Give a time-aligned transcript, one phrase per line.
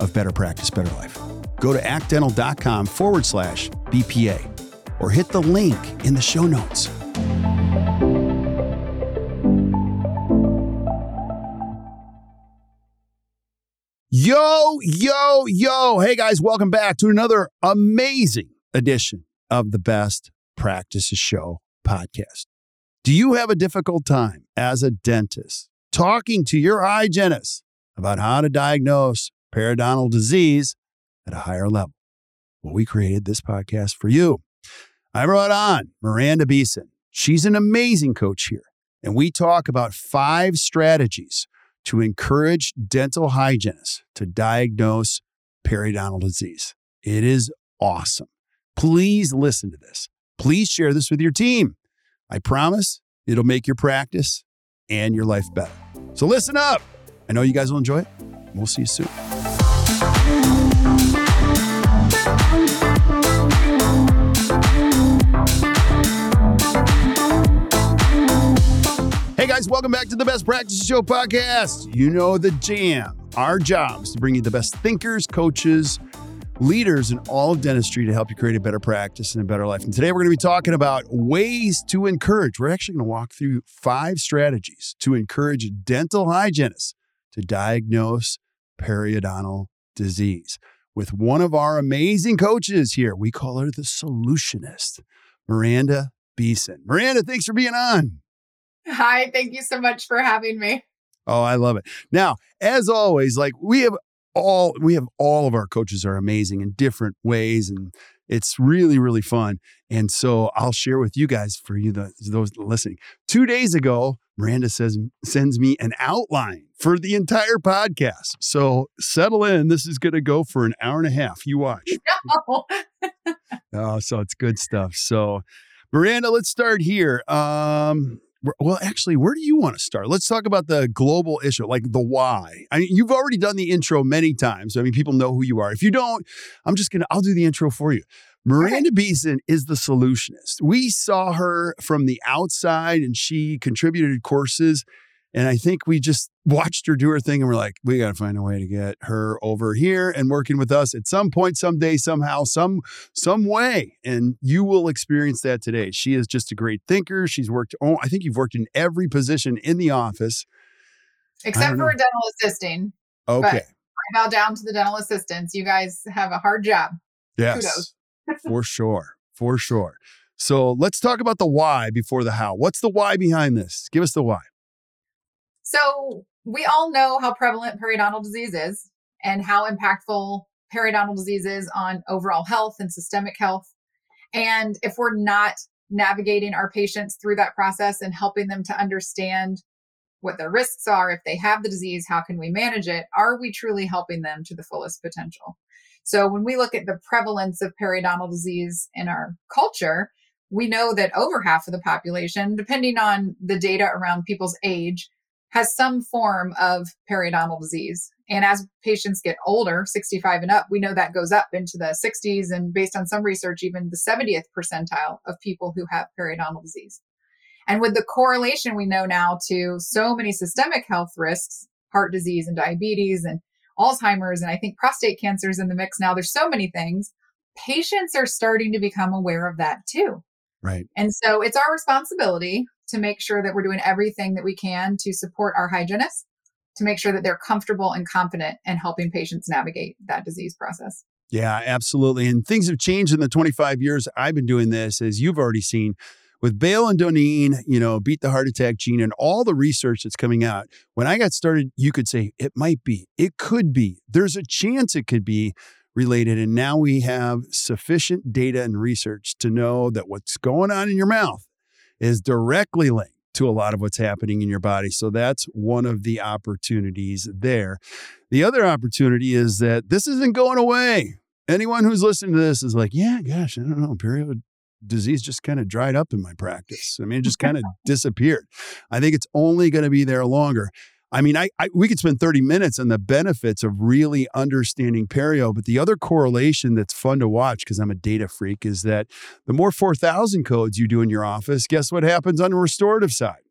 [0.00, 1.18] of Better Practice, Better Life.
[1.60, 6.88] Go to actdental.com forward slash BPA or hit the link in the show notes.
[14.10, 15.98] Yo, yo, yo.
[15.98, 22.46] Hey guys, welcome back to another amazing edition of the Best Practices Show podcast.
[23.04, 27.62] Do you have a difficult time as a dentist talking to your hygienist
[27.96, 30.76] about how to diagnose periodontal disease
[31.26, 31.92] at a higher level.
[32.62, 34.40] Well, we created this podcast for you.
[35.14, 36.90] I brought on Miranda Beeson.
[37.10, 38.64] She's an amazing coach here,
[39.02, 41.46] and we talk about five strategies
[41.86, 45.20] to encourage dental hygienists to diagnose
[45.66, 46.74] periodontal disease.
[47.02, 48.26] It is awesome.
[48.76, 50.08] Please listen to this.
[50.38, 51.76] Please share this with your team.
[52.28, 54.44] I promise it'll make your practice
[54.90, 55.72] and your life better.
[56.14, 56.82] So listen up.
[57.28, 58.08] I know you guys will enjoy it.
[58.54, 59.35] We'll see you soon.
[69.56, 71.94] Guys, welcome back to the Best Practices Show podcast.
[71.94, 73.18] You know the jam.
[73.38, 75.98] Our job is to bring you the best thinkers, coaches,
[76.60, 79.66] leaders in all of dentistry to help you create a better practice and a better
[79.66, 79.82] life.
[79.82, 82.60] And today we're going to be talking about ways to encourage.
[82.60, 86.92] We're actually going to walk through five strategies to encourage dental hygienists
[87.32, 88.36] to diagnose
[88.78, 90.58] periodontal disease
[90.94, 93.16] with one of our amazing coaches here.
[93.16, 95.00] We call her the solutionist,
[95.48, 96.82] Miranda Beeson.
[96.84, 98.20] Miranda, thanks for being on.
[98.86, 100.84] Hi, thank you so much for having me.
[101.26, 101.86] Oh, I love it.
[102.12, 103.94] Now, as always, like we have
[104.36, 107.94] all we have all of our coaches are amazing in different ways and
[108.28, 109.58] it's really really fun
[109.88, 114.18] and so i'll share with you guys for you the, those listening two days ago
[114.36, 119.96] miranda says sends me an outline for the entire podcast so settle in this is
[119.98, 121.88] going to go for an hour and a half you watch
[122.48, 122.64] no.
[123.72, 125.40] oh so it's good stuff so
[125.94, 128.20] miranda let's start here um
[128.58, 130.08] well, actually, where do you want to start?
[130.08, 132.66] Let's talk about the global issue, like the why.
[132.70, 134.76] I mean, you've already done the intro many times.
[134.76, 135.72] I mean, people know who you are.
[135.72, 136.26] If you don't,
[136.64, 138.02] I'm just going to, I'll do the intro for you.
[138.44, 140.62] Miranda Beeson is the solutionist.
[140.62, 144.84] We saw her from the outside and she contributed courses
[145.36, 148.08] and I think we just watched her do her thing and we're like, we got
[148.08, 151.30] to find a way to get her over here and working with us at some
[151.30, 152.80] point, someday, somehow, some
[153.14, 153.98] some way.
[154.04, 155.90] And you will experience that today.
[155.90, 157.28] She is just a great thinker.
[157.28, 160.46] She's worked, oh, I think you've worked in every position in the office.
[161.44, 162.92] Except for dental assisting.
[163.28, 163.60] Okay.
[163.60, 165.54] I bow down to the dental assistants.
[165.54, 166.92] You guys have a hard job.
[167.36, 167.92] Yes.
[168.48, 169.16] for sure.
[169.34, 169.98] For sure.
[170.38, 172.54] So let's talk about the why before the how.
[172.54, 173.88] What's the why behind this?
[173.92, 174.40] Give us the why.
[175.66, 178.88] So we all know how prevalent periodontal disease is
[179.24, 183.66] and how impactful periodontal disease is on overall health and systemic health.
[184.32, 185.54] And if we're not
[185.90, 189.64] navigating our patients through that process and helping them to understand
[190.20, 193.06] what their risks are, if they have the disease, how can we manage it?
[193.16, 195.56] Are we truly helping them to the fullest potential?
[196.04, 200.12] So when we look at the prevalence of periodontal disease in our culture,
[200.48, 205.08] we know that over half of the population, depending on the data around people's age,
[205.50, 208.10] has some form of periodontal disease.
[208.28, 211.96] And as patients get older, 65 and up, we know that goes up into the
[212.04, 216.62] 60s and based on some research, even the 70th percentile of people who have periodontal
[216.62, 217.00] disease.
[217.68, 222.46] And with the correlation we know now to so many systemic health risks, heart disease
[222.46, 223.40] and diabetes and
[223.78, 226.14] Alzheimer's, and I think prostate cancer is in the mix now.
[226.14, 227.12] There's so many things.
[227.66, 230.22] Patients are starting to become aware of that too.
[230.66, 230.86] Right.
[230.96, 234.96] And so it's our responsibility to make sure that we're doing everything that we can
[235.00, 236.26] to support our hygienists,
[236.76, 241.04] to make sure that they're comfortable and confident in helping patients navigate that disease process.
[241.30, 242.26] Yeah, absolutely.
[242.26, 245.60] And things have changed in the 25 years I've been doing this, as you've already
[245.60, 245.94] seen
[246.42, 250.02] with Bale and Doneen, you know, beat the heart attack gene and all the research
[250.04, 250.66] that's coming out.
[250.94, 254.42] When I got started, you could say it might be, it could be, there's a
[254.46, 255.54] chance it could be
[255.96, 256.38] related.
[256.38, 260.96] And now we have sufficient data and research to know that what's going on in
[260.96, 261.48] your mouth
[261.98, 264.90] is directly linked to a lot of what's happening in your body.
[264.90, 267.78] So that's one of the opportunities there.
[268.30, 271.18] The other opportunity is that this isn't going away.
[271.48, 274.40] Anyone who's listening to this is like, yeah, gosh, I don't know, perio
[274.86, 276.98] disease just kind of dried up in my practice.
[277.00, 278.46] I mean, it just kind of disappeared.
[278.90, 280.70] I think it's only going to be there longer.
[281.12, 285.06] I mean, I, I, we could spend 30 minutes on the benefits of really understanding
[285.06, 288.82] perio, but the other correlation that's fun to watch because I'm a data freak is
[288.82, 289.06] that
[289.46, 293.12] the more 4,000 codes you do in your office, guess what happens on the restorative
[293.12, 293.42] side?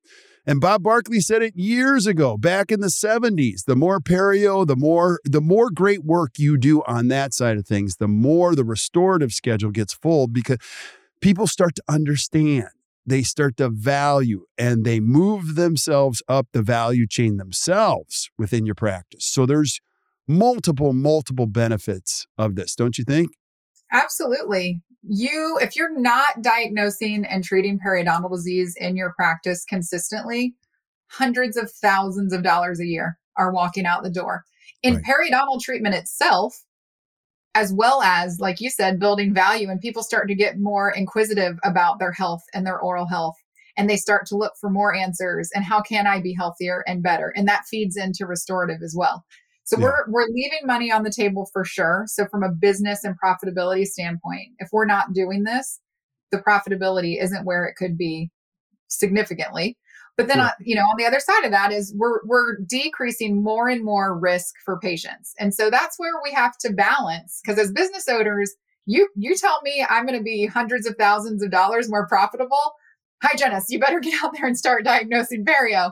[0.45, 3.65] And Bob Barkley said it years ago, back in the 70s.
[3.65, 7.65] The more perio, the more the more great work you do on that side of
[7.65, 10.57] things, the more the restorative schedule gets full because
[11.19, 12.67] people start to understand
[13.05, 18.75] they start to value and they move themselves up the value chain themselves within your
[18.75, 19.25] practice.
[19.25, 19.79] So there's
[20.27, 23.29] multiple, multiple benefits of this, don't you think?
[23.91, 24.81] Absolutely.
[25.03, 30.55] You, if you're not diagnosing and treating periodontal disease in your practice consistently,
[31.07, 34.43] hundreds of thousands of dollars a year are walking out the door.
[34.81, 35.03] In right.
[35.03, 36.64] periodontal treatment itself,
[37.55, 39.69] as well as, like you said, building value.
[39.69, 43.35] And people start to get more inquisitive about their health and their oral health.
[43.77, 47.01] And they start to look for more answers and how can I be healthier and
[47.01, 47.33] better?
[47.35, 49.25] And that feeds into restorative as well.
[49.63, 49.85] So yeah.
[49.85, 52.03] we're we're leaving money on the table for sure.
[52.07, 55.79] So from a business and profitability standpoint, if we're not doing this,
[56.31, 58.29] the profitability isn't where it could be
[58.87, 59.77] significantly.
[60.17, 63.43] But then, uh, you know, on the other side of that is we're we're decreasing
[63.43, 67.41] more and more risk for patients, and so that's where we have to balance.
[67.43, 68.53] Because as business owners,
[68.85, 72.75] you you tell me I'm going to be hundreds of thousands of dollars more profitable.
[73.23, 75.91] Hygienists, you better get out there and start diagnosing perio.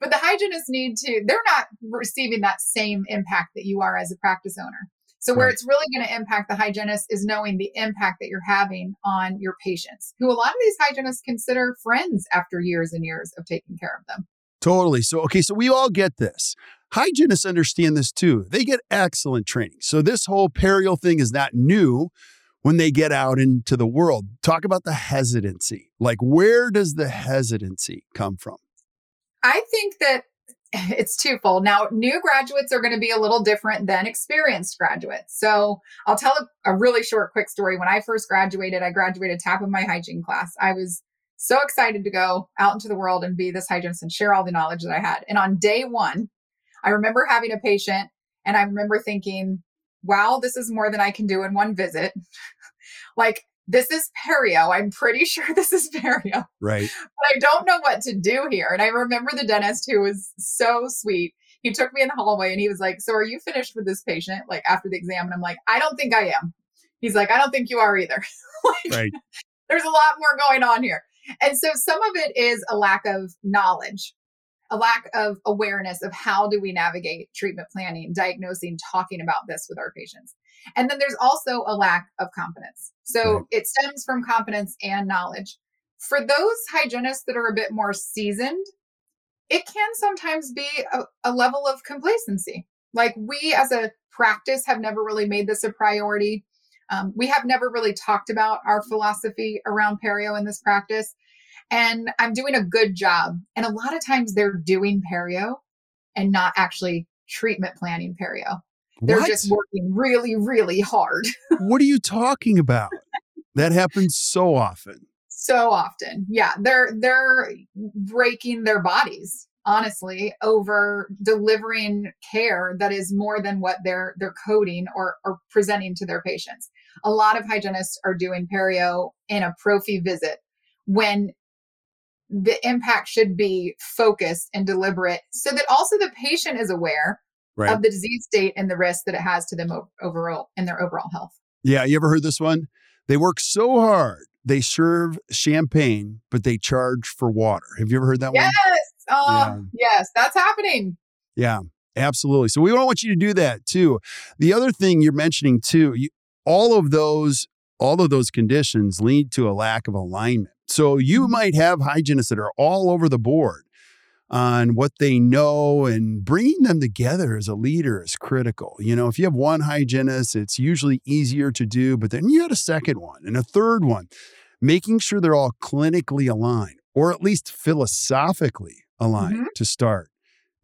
[0.00, 4.12] But the hygienists need to; they're not receiving that same impact that you are as
[4.12, 4.88] a practice owner.
[5.24, 5.54] So where right.
[5.54, 9.40] it's really going to impact the hygienist is knowing the impact that you're having on
[9.40, 13.46] your patients, who a lot of these hygienists consider friends after years and years of
[13.46, 14.26] taking care of them.
[14.60, 15.00] Totally.
[15.00, 16.54] So okay, so we all get this.
[16.92, 18.44] Hygienists understand this too.
[18.50, 19.78] They get excellent training.
[19.80, 22.10] So this whole perio thing is not new
[22.60, 24.26] when they get out into the world.
[24.42, 25.90] Talk about the hesitancy.
[25.98, 28.56] Like where does the hesitancy come from?
[29.42, 30.24] I think that
[30.98, 31.62] it's twofold.
[31.62, 35.38] Now, new graduates are going to be a little different than experienced graduates.
[35.38, 36.34] So I'll tell
[36.66, 37.78] a, a, really short, quick story.
[37.78, 40.52] When I first graduated, I graduated top of my hygiene class.
[40.60, 41.02] I was
[41.36, 44.44] so excited to go out into the world and be this hygienist and share all
[44.44, 45.24] the knowledge that I had.
[45.28, 46.28] And on day one,
[46.82, 48.08] I remember having a patient
[48.44, 49.62] and I remember thinking,
[50.02, 52.12] wow, this is more than I can do in one visit.
[53.16, 54.74] like this is perio.
[54.74, 56.46] I'm pretty sure this is perio.
[56.60, 56.90] Right.
[56.90, 58.68] But I don't know what to do here.
[58.72, 61.34] And I remember the dentist who was so sweet.
[61.62, 63.86] He took me in the hallway and he was like, So are you finished with
[63.86, 64.42] this patient?
[64.48, 65.26] Like after the exam.
[65.26, 66.52] And I'm like, I don't think I am.
[67.00, 68.22] He's like, I don't think you are either.
[68.64, 69.12] like, right.
[69.68, 71.02] There's a lot more going on here.
[71.40, 74.14] And so some of it is a lack of knowledge
[74.74, 79.66] a lack of awareness of how do we navigate treatment planning, diagnosing, talking about this
[79.68, 80.34] with our patients.
[80.74, 82.92] And then there's also a lack of competence.
[83.04, 83.44] So right.
[83.52, 85.58] it stems from competence and knowledge.
[86.00, 88.66] For those hygienists that are a bit more seasoned,
[89.48, 92.66] it can sometimes be a, a level of complacency.
[92.92, 96.44] Like we as a practice have never really made this a priority.
[96.90, 101.14] Um, we have never really talked about our philosophy around perio in this practice
[101.70, 103.38] and I'm doing a good job.
[103.56, 105.56] And a lot of times they're doing perio
[106.16, 108.60] and not actually treatment planning perio.
[109.00, 109.28] They're what?
[109.28, 111.26] just working really, really hard.
[111.60, 112.90] what are you talking about?
[113.54, 115.06] That happens so often.
[115.28, 116.26] So often.
[116.28, 116.52] Yeah.
[116.60, 124.14] They're they're breaking their bodies, honestly, over delivering care that is more than what they're
[124.18, 126.70] they're coding or, or presenting to their patients.
[127.04, 130.38] A lot of hygienists are doing perio in a prophy visit
[130.86, 131.32] when
[132.30, 137.20] the impact should be focused and deliberate so that also the patient is aware
[137.56, 137.72] right.
[137.72, 139.70] of the disease state and the risk that it has to them
[140.02, 141.32] overall in their overall health.
[141.62, 142.68] Yeah, you ever heard this one?
[143.08, 144.24] They work so hard.
[144.44, 147.66] They serve champagne, but they charge for water.
[147.78, 148.52] Have you ever heard that yes.
[149.08, 149.16] one?
[149.16, 149.60] Uh, yeah.
[149.72, 150.96] Yes, that's happening.
[151.36, 151.60] Yeah,
[151.96, 152.48] absolutely.
[152.48, 154.00] So we don't want you to do that too.
[154.38, 156.10] The other thing you're mentioning too, you,
[156.44, 157.46] all of those,
[157.78, 160.53] all of those conditions lead to a lack of alignment.
[160.66, 161.32] So you mm-hmm.
[161.32, 163.64] might have hygienists that are all over the board,
[164.30, 168.76] on what they know and bringing them together as a leader is critical.
[168.80, 172.42] You know, if you have one hygienist, it's usually easier to do, but then you
[172.42, 174.08] had a second one and a third one,
[174.60, 179.44] making sure they're all clinically aligned or at least philosophically aligned mm-hmm.
[179.54, 180.10] to start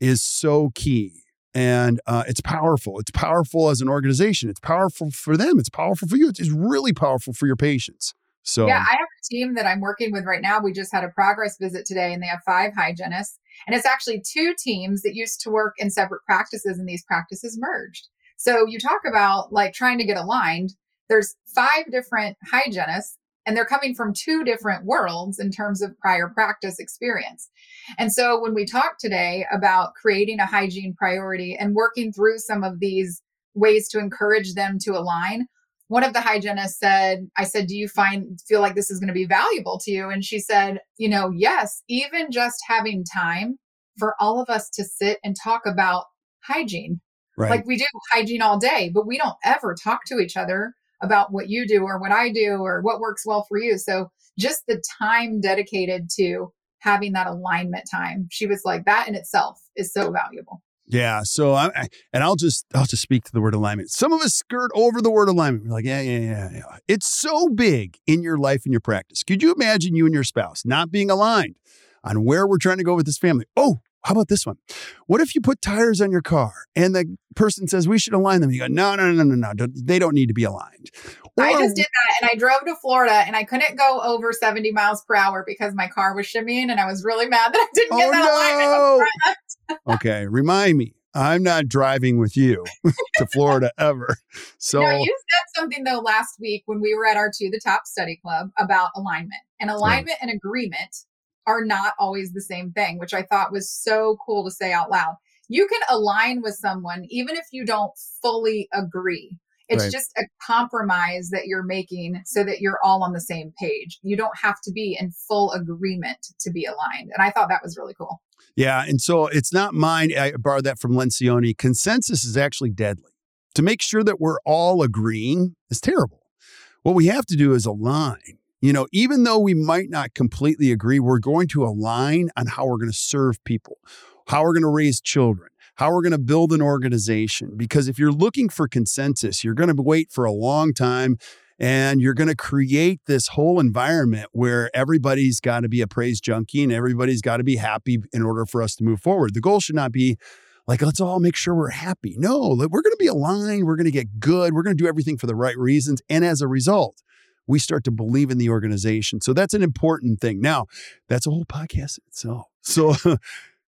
[0.01, 1.23] is so key.
[1.53, 2.99] And uh, it's powerful.
[3.01, 4.49] It's powerful as an organization.
[4.49, 5.59] It's powerful for them.
[5.59, 6.29] It's powerful for you.
[6.29, 8.15] It's really powerful for your patients.
[8.43, 10.61] So yeah, I have team that I'm working with right now.
[10.61, 13.39] We just had a progress visit today, and they have five hygienists.
[13.67, 17.59] And it's actually two teams that used to work in separate practices, and these practices
[17.61, 18.09] merged.
[18.37, 20.71] So you talk about like trying to get aligned.
[21.09, 26.29] There's five different hygienists, and they're coming from two different worlds in terms of prior
[26.29, 27.49] practice experience.
[27.99, 32.63] And so when we talk today about creating a hygiene priority and working through some
[32.63, 33.23] of these
[33.55, 35.47] ways to encourage them to align,
[35.91, 39.09] one of the hygienists said, I said, Do you find feel like this is going
[39.09, 40.09] to be valuable to you?
[40.09, 43.59] And she said, You know, yes, even just having time
[43.99, 46.05] for all of us to sit and talk about
[46.45, 47.01] hygiene.
[47.37, 47.51] Right.
[47.51, 51.33] Like we do hygiene all day, but we don't ever talk to each other about
[51.33, 53.77] what you do or what I do or what works well for you.
[53.77, 59.17] So just the time dedicated to having that alignment time, she was like, that in
[59.17, 60.63] itself is so valuable.
[60.93, 61.23] Yeah.
[61.23, 63.91] So I, and I'll just I'll just speak to the word alignment.
[63.91, 65.67] Some of us skirt over the word alignment.
[65.67, 66.79] We're like, yeah, yeah, yeah, yeah.
[66.89, 69.23] It's so big in your life and your practice.
[69.23, 71.57] Could you imagine you and your spouse not being aligned
[72.03, 73.45] on where we're trying to go with this family?
[73.57, 74.57] Oh, how about this one?
[75.07, 78.41] What if you put tires on your car and the person says we should align
[78.41, 78.51] them?
[78.51, 79.67] You go, no, no, no, no, no.
[79.75, 80.91] They don't need to be aligned.
[81.37, 84.33] Or, I just did that and I drove to Florida and I couldn't go over
[84.33, 87.61] 70 miles per hour because my car was shimmying and I was really mad that
[87.61, 89.01] I didn't get oh, that
[89.77, 89.81] alignment.
[89.97, 90.95] okay, remind me.
[91.13, 92.65] I'm not driving with you
[93.17, 94.17] to Florida ever.
[94.59, 97.59] So no, you said something though last week when we were at our To the
[97.59, 99.43] Top Study Club about alignment.
[99.59, 100.23] And alignment right.
[100.23, 101.05] and agreement
[101.47, 104.91] are not always the same thing, which I thought was so cool to say out
[104.91, 105.17] loud.
[105.49, 107.93] You can align with someone even if you don't
[108.23, 109.39] fully agree.
[109.69, 109.93] It's right.
[109.93, 114.01] just a compromise that you're making so that you're all on the same page.
[114.03, 117.11] You don't have to be in full agreement to be aligned.
[117.15, 118.21] And I thought that was really cool.
[118.57, 118.85] Yeah.
[118.85, 120.13] And so it's not mine.
[120.17, 121.57] I borrowed that from Lencioni.
[121.57, 123.13] Consensus is actually deadly.
[123.55, 126.27] To make sure that we're all agreeing is terrible.
[126.83, 128.40] What we have to do is align.
[128.61, 132.67] You know, even though we might not completely agree, we're going to align on how
[132.67, 133.79] we're going to serve people,
[134.29, 137.57] how we're going to raise children, how we're going to build an organization.
[137.57, 141.17] Because if you're looking for consensus, you're going to wait for a long time
[141.59, 146.21] and you're going to create this whole environment where everybody's got to be a praise
[146.21, 149.33] junkie and everybody's got to be happy in order for us to move forward.
[149.33, 150.19] The goal should not be
[150.67, 152.15] like, let's all make sure we're happy.
[152.19, 153.65] No, we're going to be aligned.
[153.65, 154.53] We're going to get good.
[154.53, 156.03] We're going to do everything for the right reasons.
[156.09, 157.03] And as a result,
[157.51, 159.21] we start to believe in the organization.
[159.21, 160.41] So that's an important thing.
[160.41, 160.67] Now,
[161.09, 162.47] that's a whole podcast itself.
[162.63, 162.95] So,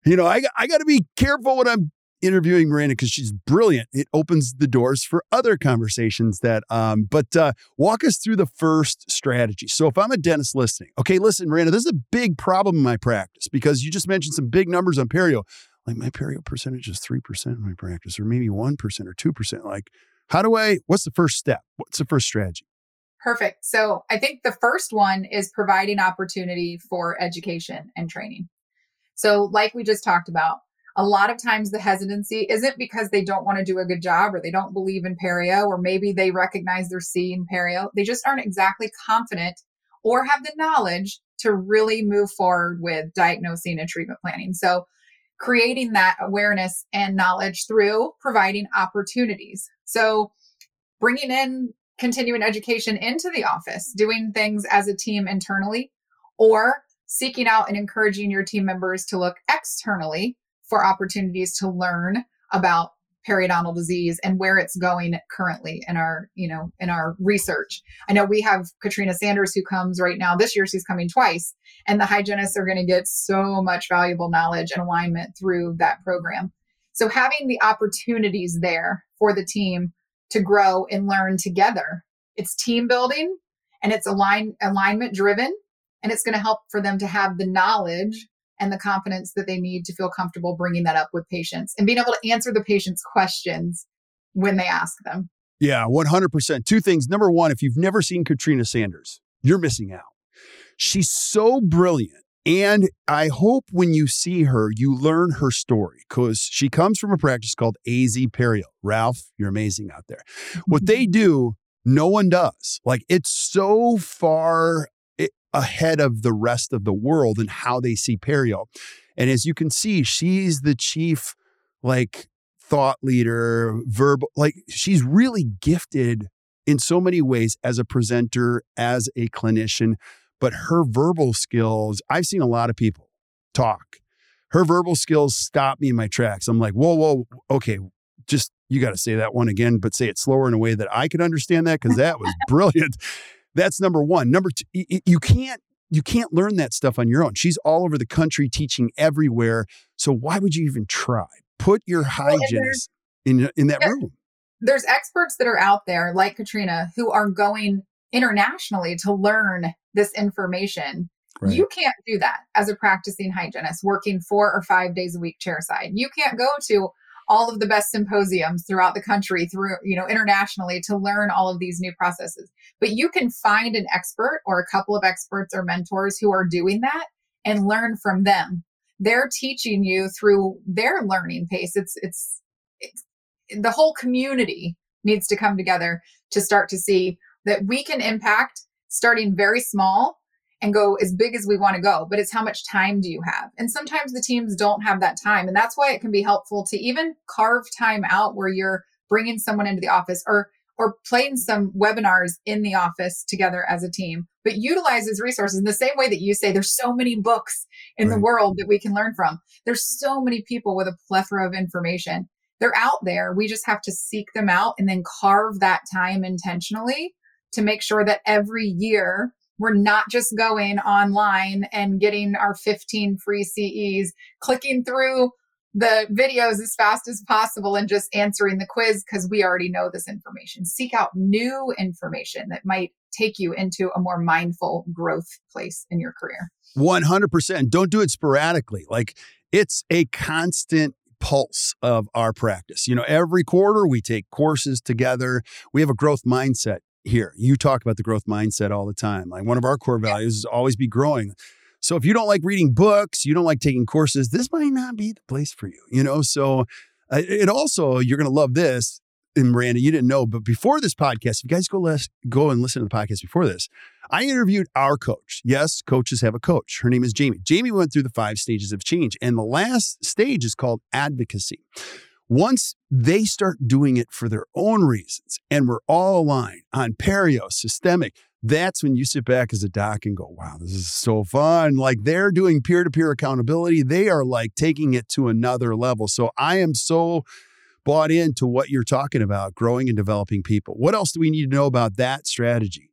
[0.04, 1.90] you know, I, I got to be careful when I'm
[2.22, 3.88] interviewing Miranda because she's brilliant.
[3.92, 8.46] It opens the doors for other conversations that, um, but uh, walk us through the
[8.46, 9.66] first strategy.
[9.66, 12.82] So if I'm a dentist listening, okay, listen, Miranda, this is a big problem in
[12.82, 15.42] my practice because you just mentioned some big numbers on perio.
[15.84, 19.64] Like my perio percentage is 3% in my practice, or maybe 1% or 2%.
[19.64, 19.90] Like,
[20.28, 21.62] how do I, what's the first step?
[21.76, 22.66] What's the first strategy?
[23.22, 23.64] Perfect.
[23.64, 28.48] So I think the first one is providing opportunity for education and training.
[29.14, 30.58] So, like we just talked about,
[30.96, 34.02] a lot of times the hesitancy isn't because they don't want to do a good
[34.02, 37.88] job or they don't believe in perio or maybe they recognize their C in perio.
[37.96, 39.60] They just aren't exactly confident
[40.04, 44.52] or have the knowledge to really move forward with diagnosing and treatment planning.
[44.52, 44.86] So,
[45.38, 49.68] creating that awareness and knowledge through providing opportunities.
[49.84, 50.30] So,
[51.00, 55.90] bringing in continuing education into the office, doing things as a team internally,
[56.38, 60.36] or seeking out and encouraging your team members to look externally
[60.68, 62.90] for opportunities to learn about
[63.26, 67.82] periodontal disease and where it's going currently in our you know in our research.
[68.08, 70.36] I know we have katrina sanders who comes right now.
[70.36, 71.54] This year she's coming twice
[71.88, 76.02] and the hygienists are going to get so much valuable knowledge and alignment through that
[76.04, 76.52] program.
[76.92, 79.92] So having the opportunities there for the team
[80.30, 82.04] to grow and learn together.
[82.36, 83.36] It's team building
[83.82, 85.54] and it's align, alignment driven.
[86.02, 88.28] And it's going to help for them to have the knowledge
[88.60, 91.86] and the confidence that they need to feel comfortable bringing that up with patients and
[91.86, 93.86] being able to answer the patient's questions
[94.32, 95.28] when they ask them.
[95.58, 96.64] Yeah, 100%.
[96.64, 97.08] Two things.
[97.08, 100.02] Number one, if you've never seen Katrina Sanders, you're missing out.
[100.76, 106.40] She's so brilliant and I hope when you see her, you learn her story because
[106.40, 108.62] she comes from a practice called AZ Perio.
[108.82, 110.22] Ralph, you're amazing out there.
[110.66, 111.10] What they mm-hmm.
[111.10, 111.52] do,
[111.84, 112.80] no one does.
[112.84, 114.88] Like it's so far
[115.56, 118.66] ahead of the rest of the world and how they see perio.
[119.16, 121.34] And as you can see, she's the chief,
[121.82, 122.28] like,
[122.60, 126.28] thought leader, verbal, like, she's really gifted
[126.66, 129.94] in so many ways as a presenter, as a clinician.
[130.40, 133.08] But her verbal skills, I've seen a lot of people
[133.54, 133.96] talk.
[134.50, 136.46] Her verbal skills stop me in my tracks.
[136.48, 137.78] I'm like, whoa, whoa, okay,
[138.26, 140.74] just you got to say that one again, but say it slower in a way
[140.74, 142.96] that I could understand that because that was brilliant.
[143.54, 144.30] That's number one.
[144.30, 147.34] Number two, you can't you can't learn that stuff on your own.
[147.34, 149.66] She's all over the country teaching everywhere.
[149.96, 151.26] So why would you even try?
[151.58, 152.90] Put your hygienist
[153.24, 154.12] in in that room.
[154.60, 160.12] There's experts that are out there like Katrina who are going internationally to learn this
[160.12, 161.10] information.
[161.40, 161.54] Right.
[161.54, 165.36] You can't do that as a practicing hygienist working 4 or 5 days a week
[165.44, 165.90] chairside.
[165.92, 166.88] You can't go to
[167.28, 171.50] all of the best symposiums throughout the country through you know internationally to learn all
[171.50, 172.48] of these new processes
[172.80, 176.44] but you can find an expert or a couple of experts or mentors who are
[176.44, 177.06] doing that
[177.44, 178.62] and learn from them
[179.00, 182.40] they're teaching you through their learning pace it's it's,
[182.80, 183.04] it's
[183.50, 188.62] the whole community needs to come together to start to see that we can impact
[188.96, 190.18] starting very small
[190.62, 193.10] and go as big as we want to go, but it's how much time do
[193.10, 193.50] you have?
[193.58, 195.48] And sometimes the teams don't have that time.
[195.48, 199.38] And that's why it can be helpful to even carve time out where you're bringing
[199.38, 200.48] someone into the office or
[200.78, 205.58] or playing some webinars in the office together as a team, but utilize these resources
[205.58, 208.14] in the same way that you say there's so many books in right.
[208.14, 209.40] the world that we can learn from.
[209.64, 212.28] There's so many people with a plethora of information.
[212.60, 213.32] They're out there.
[213.32, 217.14] We just have to seek them out and then carve that time intentionally
[217.52, 223.18] to make sure that every year we're not just going online and getting our 15
[223.18, 225.30] free CEs, clicking through
[225.74, 229.90] the videos as fast as possible and just answering the quiz because we already know
[229.92, 230.64] this information.
[230.64, 236.00] Seek out new information that might take you into a more mindful growth place in
[236.00, 236.50] your career.
[236.76, 237.68] 100%.
[237.68, 238.86] Don't do it sporadically.
[238.88, 239.18] Like
[239.52, 242.86] it's a constant pulse of our practice.
[242.86, 245.42] You know, every quarter we take courses together.
[245.72, 247.32] We have a growth mindset here.
[247.36, 249.28] You talk about the growth mindset all the time.
[249.28, 251.34] Like one of our core values is always be growing.
[251.80, 254.96] So if you don't like reading books, you don't like taking courses, this might not
[254.96, 256.22] be the place for you, you know?
[256.22, 256.64] So
[257.10, 259.00] it also, you're going to love this.
[259.36, 262.48] And Miranda, you didn't know, but before this podcast, if you guys go les- go
[262.48, 263.68] and listen to the podcast before this,
[264.10, 265.42] I interviewed our coach.
[265.44, 266.80] Yes, coaches have a coach.
[266.82, 267.38] Her name is Jamie.
[267.42, 271.60] Jamie went through the five stages of change, and the last stage is called advocacy.
[272.28, 277.50] Once they start doing it for their own reasons and we're all aligned on perio,
[277.52, 281.24] systemic, that's when you sit back as a doc and go, wow, this is so
[281.24, 281.76] fun.
[281.76, 283.82] Like they're doing peer to peer accountability.
[283.82, 286.08] They are like taking it to another level.
[286.08, 287.22] So I am so
[287.84, 290.74] bought into what you're talking about, growing and developing people.
[290.74, 292.90] What else do we need to know about that strategy?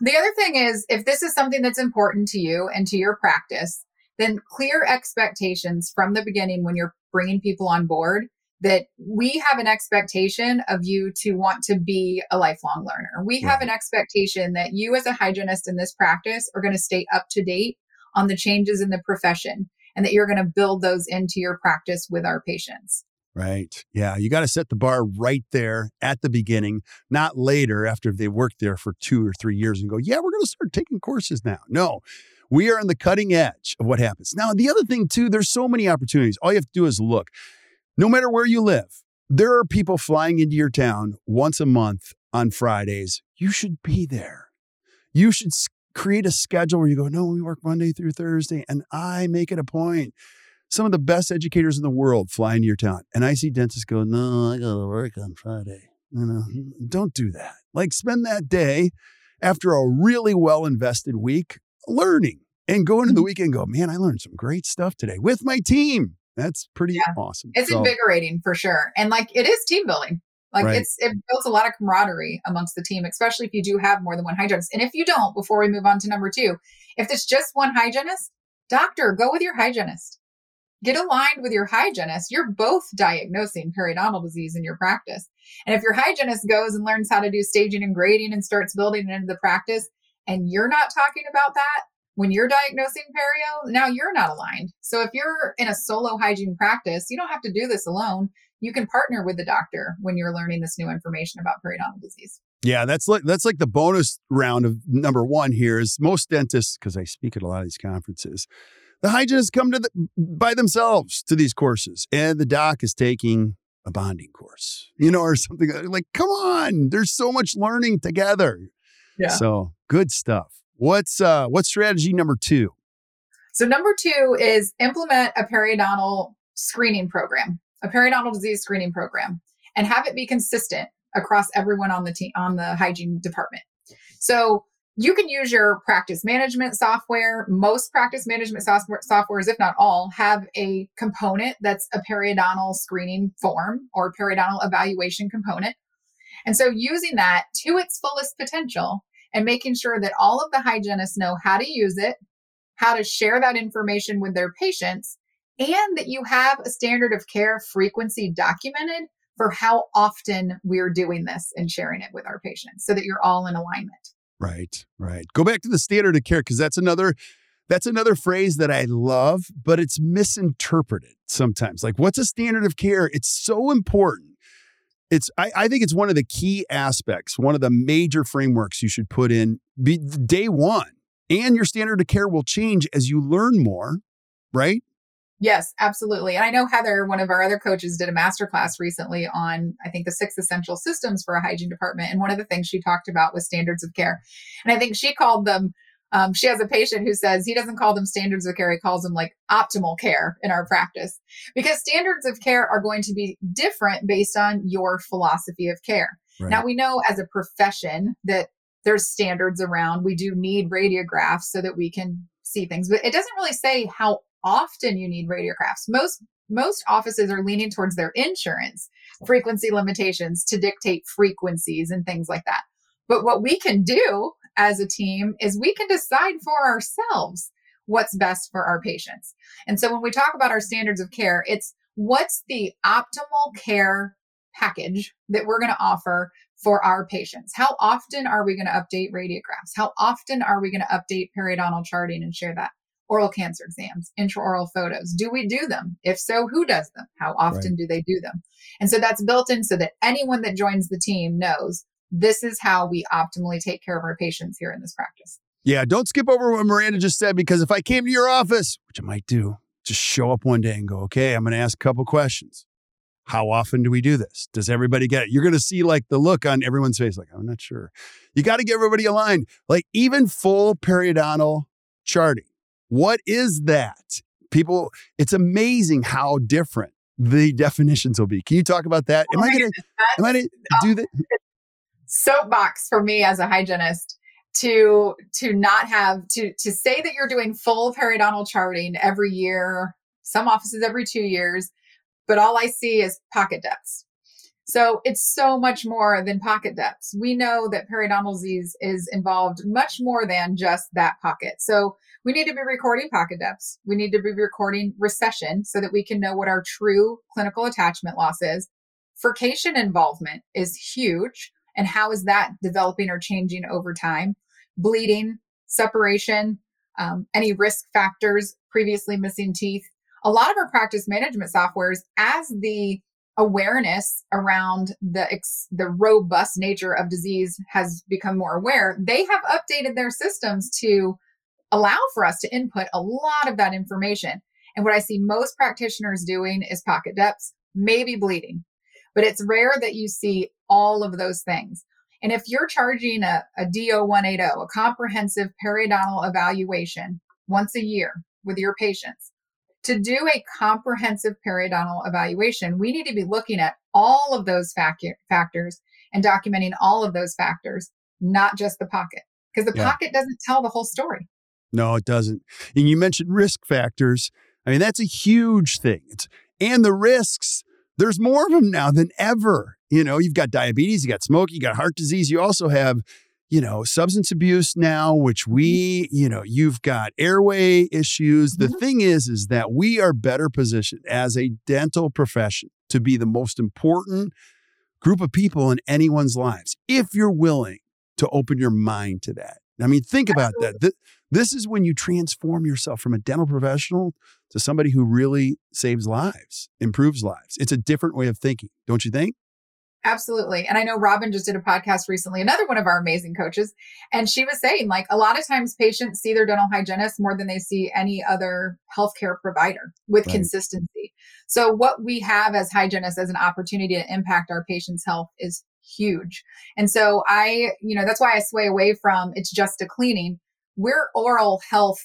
[0.00, 3.16] The other thing is if this is something that's important to you and to your
[3.16, 3.84] practice,
[4.18, 8.26] then clear expectations from the beginning when you're bringing people on board
[8.62, 13.24] that we have an expectation of you to want to be a lifelong learner.
[13.24, 13.50] We right.
[13.50, 17.04] have an expectation that you, as a hygienist in this practice, are going to stay
[17.12, 17.76] up to date
[18.14, 21.58] on the changes in the profession and that you're going to build those into your
[21.60, 23.04] practice with our patients.
[23.34, 23.84] Right.
[23.94, 24.16] Yeah.
[24.16, 28.32] You got to set the bar right there at the beginning, not later after they've
[28.32, 31.00] worked there for two or three years and go, yeah, we're going to start taking
[31.00, 31.60] courses now.
[31.68, 32.00] No,
[32.52, 34.34] we are on the cutting edge of what happens.
[34.36, 36.36] Now, the other thing, too, there's so many opportunities.
[36.42, 37.28] All you have to do is look.
[37.96, 42.12] No matter where you live, there are people flying into your town once a month
[42.30, 43.22] on Fridays.
[43.38, 44.48] You should be there.
[45.14, 45.52] You should
[45.94, 49.50] create a schedule where you go, no, we work Monday through Thursday, and I make
[49.50, 50.12] it a point.
[50.70, 53.00] Some of the best educators in the world fly into your town.
[53.14, 55.88] And I see dentists go, no, I got to work on Friday.
[56.10, 56.42] You know,
[56.86, 57.54] don't do that.
[57.72, 58.90] Like spend that day
[59.40, 63.24] after a really well invested week learning and go into the mm-hmm.
[63.24, 66.16] weekend go, man, I learned some great stuff today with my team.
[66.36, 67.12] That's pretty yeah.
[67.16, 67.50] awesome.
[67.54, 68.92] It's so, invigorating for sure.
[68.96, 70.20] And like it is team building.
[70.52, 70.76] Like right.
[70.76, 74.02] it's it builds a lot of camaraderie amongst the team, especially if you do have
[74.02, 74.70] more than one hygienist.
[74.72, 76.56] And if you don't, before we move on to number two,
[76.96, 78.30] if it's just one hygienist,
[78.68, 80.18] doctor, go with your hygienist.
[80.84, 82.30] Get aligned with your hygienist.
[82.30, 85.28] You're both diagnosing periodontal disease in your practice.
[85.64, 88.74] And if your hygienist goes and learns how to do staging and grading and starts
[88.74, 89.88] building it into the practice,
[90.26, 91.82] and you're not talking about that,
[92.14, 94.70] when you're diagnosing perio, now you're not aligned.
[94.80, 98.28] So if you're in a solo hygiene practice, you don't have to do this alone.
[98.60, 102.40] You can partner with the doctor when you're learning this new information about periodontal disease.
[102.64, 106.76] Yeah, that's like that's like the bonus round of number one here is most dentists,
[106.78, 108.46] because I speak at a lot of these conferences,
[109.00, 113.56] the hygienists come to the by themselves to these courses, and the doc is taking
[113.84, 118.68] a bonding course, you know, or something like, come on, there's so much learning together.
[119.18, 119.28] Yeah.
[119.28, 120.62] So good stuff.
[120.76, 122.70] What's uh what's strategy number two?
[123.52, 129.42] So number two is implement a periodontal screening program, a periodontal disease screening program,
[129.76, 133.64] and have it be consistent across everyone on the team on the hygiene department.
[134.18, 134.64] So
[134.96, 137.44] you can use your practice management software.
[137.50, 143.32] Most practice management software softwares, if not all, have a component that's a periodontal screening
[143.42, 145.76] form or periodontal evaluation component.
[146.46, 150.60] And so using that to its fullest potential and making sure that all of the
[150.60, 152.16] hygienists know how to use it,
[152.76, 155.18] how to share that information with their patients,
[155.58, 161.24] and that you have a standard of care frequency documented for how often we're doing
[161.24, 164.10] this and sharing it with our patients so that you're all in alignment.
[164.38, 165.24] Right, right.
[165.34, 167.14] Go back to the standard of care because that's another
[167.68, 171.82] that's another phrase that I love, but it's misinterpreted sometimes.
[171.82, 173.08] Like, what's a standard of care?
[173.12, 174.31] It's so important.
[175.12, 178.82] It's I, I think it's one of the key aspects, one of the major frameworks
[178.82, 180.90] you should put in be day one.
[181.28, 183.98] And your standard of care will change as you learn more,
[184.54, 184.82] right?
[185.38, 186.36] Yes, absolutely.
[186.36, 189.90] And I know Heather, one of our other coaches, did a masterclass recently on, I
[189.90, 192.10] think, the six essential systems for a hygiene department.
[192.10, 194.22] And one of the things she talked about was standards of care.
[194.64, 195.74] And I think she called them,
[196.12, 198.78] um, she has a patient who says he doesn't call them standards of care, he
[198.78, 201.18] calls them like optimal care in our practice
[201.54, 206.18] because standards of care are going to be different based on your philosophy of care.
[206.40, 206.50] Right.
[206.50, 208.48] Now, we know as a profession that
[208.84, 213.12] there's standards around, we do need radiographs so that we can see things, but it
[213.12, 215.88] doesn't really say how often you need radiographs.
[215.88, 218.90] Most most offices are leaning towards their insurance
[219.26, 222.62] frequency limitations to dictate frequencies and things like that.
[223.08, 227.50] But what we can do as a team is we can decide for ourselves
[227.86, 229.34] what's best for our patients.
[229.66, 234.16] And so when we talk about our standards of care, it's what's the optimal care
[234.54, 236.30] package that we're going to offer
[236.62, 237.52] for our patients.
[237.56, 239.72] How often are we going to update radiographs?
[239.74, 242.70] How often are we going to update periodontal charting and share that?
[243.12, 245.12] oral cancer exams, intraoral photos.
[245.12, 245.98] Do we do them?
[246.02, 247.04] If so, who does them?
[247.18, 247.76] How often right.
[247.76, 248.42] do they do them?
[248.80, 252.58] And so that's built in so that anyone that joins the team knows this is
[252.60, 255.40] how we optimally take care of our patients here in this practice.
[255.64, 258.78] Yeah, don't skip over what Miranda just said because if I came to your office,
[258.88, 261.58] which I might do, just show up one day and go, okay, I'm going to
[261.58, 262.66] ask a couple questions.
[263.26, 264.48] How often do we do this?
[264.52, 265.28] Does everybody get it?
[265.30, 267.90] You're going to see like the look on everyone's face, like, I'm not sure.
[268.34, 269.46] You got to get everybody aligned.
[269.68, 271.64] Like even full periodontal
[272.04, 272.44] charting
[272.92, 274.20] what is that?
[274.50, 278.42] People, it's amazing how different the definitions will be.
[278.42, 279.26] Can you talk about that?
[279.32, 280.48] Am oh I going to I going to
[280.82, 281.06] do that?
[282.14, 284.18] Soapbox for me as a hygienist
[284.56, 289.94] to to not have to to say that you're doing full periodontal charting every year,
[290.22, 291.70] some offices every 2 years,
[292.28, 294.04] but all I see is pocket depths.
[294.64, 297.14] So it's so much more than pocket depths.
[297.18, 301.54] We know that periodontal disease is involved much more than just that pocket.
[301.60, 301.96] So
[302.26, 303.78] we need to be recording pocket depths.
[303.86, 307.64] We need to be recording recession so that we can know what our true clinical
[307.64, 308.68] attachment loss is.
[309.16, 311.52] Furcation involvement is huge.
[311.76, 314.34] And how is that developing or changing over time?
[314.76, 316.58] Bleeding, suppuration,
[316.98, 319.84] um, any risk factors, previously missing teeth.
[320.24, 323.00] A lot of our practice management softwares, as the
[323.38, 329.42] awareness around the ex- the robust nature of disease has become more aware, they have
[329.44, 331.16] updated their systems to
[331.70, 334.42] allow for us to input a lot of that information.
[334.76, 338.64] And what I see most practitioners doing is pocket depths, maybe bleeding,
[339.14, 341.84] but it's rare that you see all of those things.
[342.22, 348.22] And if you're charging a, a DO 180, a comprehensive periodontal evaluation once a year
[348.42, 349.32] with your patients,
[349.84, 354.72] to do a comprehensive periodontal evaluation, we need to be looking at all of those
[354.72, 355.80] fac- factors
[356.14, 359.90] and documenting all of those factors, not just the pocket, because the yeah.
[359.90, 361.28] pocket doesn't tell the whole story.
[361.70, 362.42] No, it doesn't.
[362.74, 364.30] And you mentioned risk factors.
[364.64, 366.00] I mean, that's a huge thing.
[366.08, 366.28] It's,
[366.60, 367.64] and the risks,
[367.98, 369.76] there's more of them now than ever.
[369.92, 373.02] You know, you've got diabetes, you got smoke, you got heart disease, you also have,
[373.50, 378.52] you know, substance abuse now, which we, you know, you've got airway issues.
[378.54, 378.78] The mm-hmm.
[378.78, 383.26] thing is, is that we are better positioned as a dental profession to be the
[383.26, 384.32] most important
[385.02, 387.80] group of people in anyone's lives if you're willing
[388.16, 389.58] to open your mind to that.
[389.78, 390.92] I mean, think about that.
[391.30, 394.14] This is when you transform yourself from a dental professional
[394.52, 397.58] to somebody who really saves lives, improves lives.
[397.58, 399.34] It's a different way of thinking, don't you think?
[400.04, 400.66] Absolutely.
[400.66, 403.72] And I know Robin just did a podcast recently, another one of our amazing coaches.
[404.12, 407.36] And she was saying, like, a lot of times patients see their dental hygienist more
[407.36, 410.34] than they see any other healthcare provider with right.
[410.34, 411.12] consistency.
[411.46, 415.62] So, what we have as hygienists as an opportunity to impact our patients' health is
[415.96, 416.42] huge.
[416.76, 420.40] And so, I, you know, that's why I sway away from it's just a cleaning
[420.76, 421.98] we're oral health